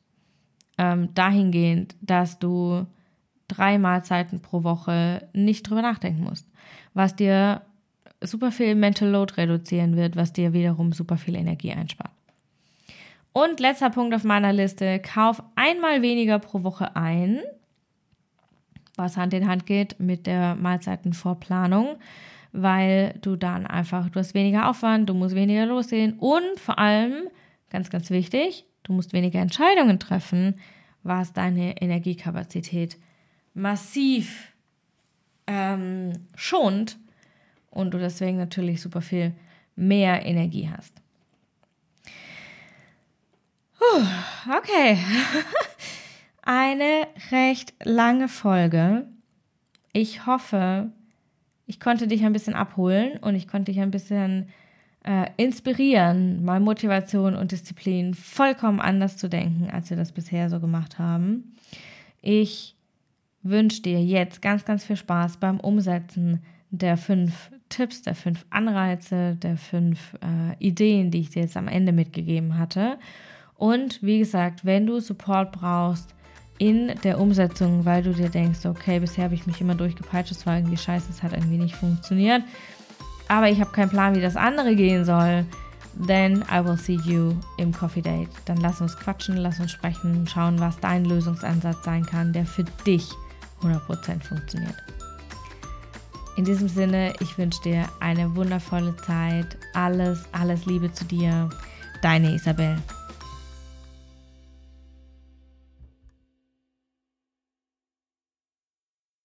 ähm, 0.78 1.12
dahingehend, 1.14 1.96
dass 2.00 2.38
du 2.38 2.86
drei 3.48 3.78
Mahlzeiten 3.78 4.40
pro 4.40 4.62
Woche 4.62 5.28
nicht 5.32 5.68
drüber 5.68 5.82
nachdenken 5.82 6.24
musst, 6.24 6.46
was 6.94 7.16
dir 7.16 7.62
super 8.26 8.52
viel 8.52 8.74
Mental 8.74 9.08
Load 9.08 9.34
reduzieren 9.36 9.96
wird, 9.96 10.16
was 10.16 10.32
dir 10.32 10.52
wiederum 10.52 10.92
super 10.92 11.16
viel 11.16 11.34
Energie 11.36 11.72
einspart. 11.72 12.10
Und 13.32 13.60
letzter 13.60 13.90
Punkt 13.90 14.14
auf 14.14 14.24
meiner 14.24 14.52
Liste, 14.52 14.98
kauf 14.98 15.42
einmal 15.54 16.02
weniger 16.02 16.38
pro 16.38 16.62
Woche 16.64 16.96
ein, 16.96 17.40
was 18.96 19.16
Hand 19.16 19.32
in 19.32 19.48
Hand 19.48 19.64
geht 19.64 19.98
mit 19.98 20.26
der 20.26 20.54
Mahlzeitenvorplanung, 20.54 21.96
weil 22.52 23.14
du 23.22 23.36
dann 23.36 23.66
einfach, 23.66 24.10
du 24.10 24.18
hast 24.18 24.34
weniger 24.34 24.68
Aufwand, 24.68 25.08
du 25.08 25.14
musst 25.14 25.34
weniger 25.34 25.64
losgehen 25.64 26.18
und 26.18 26.60
vor 26.60 26.78
allem, 26.78 27.28
ganz, 27.70 27.88
ganz 27.88 28.10
wichtig, 28.10 28.66
du 28.82 28.92
musst 28.92 29.14
weniger 29.14 29.40
Entscheidungen 29.40 29.98
treffen, 29.98 30.56
was 31.02 31.32
deine 31.32 31.80
Energiekapazität 31.80 32.98
massiv 33.54 34.52
ähm, 35.46 36.12
schont 36.34 36.98
und 37.72 37.92
du 37.92 37.98
deswegen 37.98 38.38
natürlich 38.38 38.80
super 38.80 39.00
viel 39.00 39.32
mehr 39.74 40.24
Energie 40.24 40.70
hast. 40.74 41.02
Okay. 44.58 44.98
Eine 46.42 47.06
recht 47.30 47.74
lange 47.84 48.28
Folge. 48.28 49.06
Ich 49.92 50.26
hoffe, 50.26 50.90
ich 51.66 51.78
konnte 51.78 52.06
dich 52.06 52.24
ein 52.24 52.32
bisschen 52.32 52.54
abholen 52.54 53.18
und 53.18 53.34
ich 53.34 53.46
konnte 53.46 53.72
dich 53.72 53.80
ein 53.80 53.90
bisschen 53.90 54.48
äh, 55.04 55.26
inspirieren, 55.36 56.44
mal 56.44 56.60
Motivation 56.60 57.34
und 57.34 57.52
Disziplin 57.52 58.14
vollkommen 58.14 58.80
anders 58.80 59.16
zu 59.16 59.28
denken, 59.28 59.70
als 59.70 59.90
wir 59.90 59.96
das 59.96 60.12
bisher 60.12 60.48
so 60.48 60.60
gemacht 60.60 60.98
haben. 60.98 61.56
Ich 62.20 62.76
wünsche 63.42 63.82
dir 63.82 64.02
jetzt 64.02 64.42
ganz, 64.42 64.64
ganz 64.64 64.84
viel 64.84 64.96
Spaß 64.96 65.38
beim 65.38 65.60
Umsetzen 65.60 66.42
der 66.72 66.96
fünf 66.96 67.50
Tipps, 67.68 68.02
der 68.02 68.14
fünf 68.14 68.44
Anreize, 68.50 69.36
der 69.36 69.56
fünf 69.56 70.14
äh, 70.14 70.56
Ideen, 70.58 71.10
die 71.10 71.20
ich 71.20 71.30
dir 71.30 71.42
jetzt 71.42 71.56
am 71.56 71.68
Ende 71.68 71.92
mitgegeben 71.92 72.58
hatte. 72.58 72.98
Und 73.56 74.02
wie 74.02 74.18
gesagt, 74.18 74.64
wenn 74.64 74.86
du 74.86 74.98
Support 74.98 75.52
brauchst 75.52 76.14
in 76.58 76.92
der 77.04 77.20
Umsetzung, 77.20 77.84
weil 77.84 78.02
du 78.02 78.12
dir 78.12 78.28
denkst, 78.28 78.66
okay, 78.66 78.98
bisher 78.98 79.24
habe 79.24 79.34
ich 79.34 79.46
mich 79.46 79.60
immer 79.60 79.74
durchgepeitscht, 79.74 80.32
es 80.32 80.46
war 80.46 80.56
irgendwie 80.56 80.76
scheiße, 80.76 81.06
es 81.10 81.22
hat 81.22 81.32
irgendwie 81.32 81.58
nicht 81.58 81.76
funktioniert, 81.76 82.42
aber 83.28 83.48
ich 83.48 83.60
habe 83.60 83.72
keinen 83.72 83.90
Plan, 83.90 84.14
wie 84.14 84.20
das 84.20 84.36
andere 84.36 84.74
gehen 84.74 85.04
soll, 85.04 85.44
then 86.06 86.44
I 86.50 86.64
will 86.64 86.76
see 86.76 86.98
you 87.04 87.34
im 87.58 87.72
Coffee 87.72 88.02
Date. 88.02 88.30
Dann 88.46 88.58
lass 88.58 88.80
uns 88.80 88.96
quatschen, 88.96 89.36
lass 89.36 89.60
uns 89.60 89.72
sprechen, 89.72 90.26
schauen, 90.26 90.58
was 90.58 90.78
dein 90.80 91.04
Lösungsansatz 91.04 91.84
sein 91.84 92.04
kann, 92.04 92.32
der 92.32 92.46
für 92.46 92.64
dich 92.86 93.08
100% 93.62 94.22
funktioniert. 94.22 94.76
In 96.36 96.44
diesem 96.44 96.68
Sinne, 96.68 97.12
ich 97.20 97.36
wünsche 97.36 97.62
dir 97.62 97.88
eine 98.00 98.34
wundervolle 98.34 98.96
Zeit. 98.96 99.58
Alles, 99.74 100.24
alles 100.32 100.64
Liebe 100.66 100.92
zu 100.92 101.04
dir. 101.04 101.50
Deine 102.00 102.34
Isabel. 102.34 102.78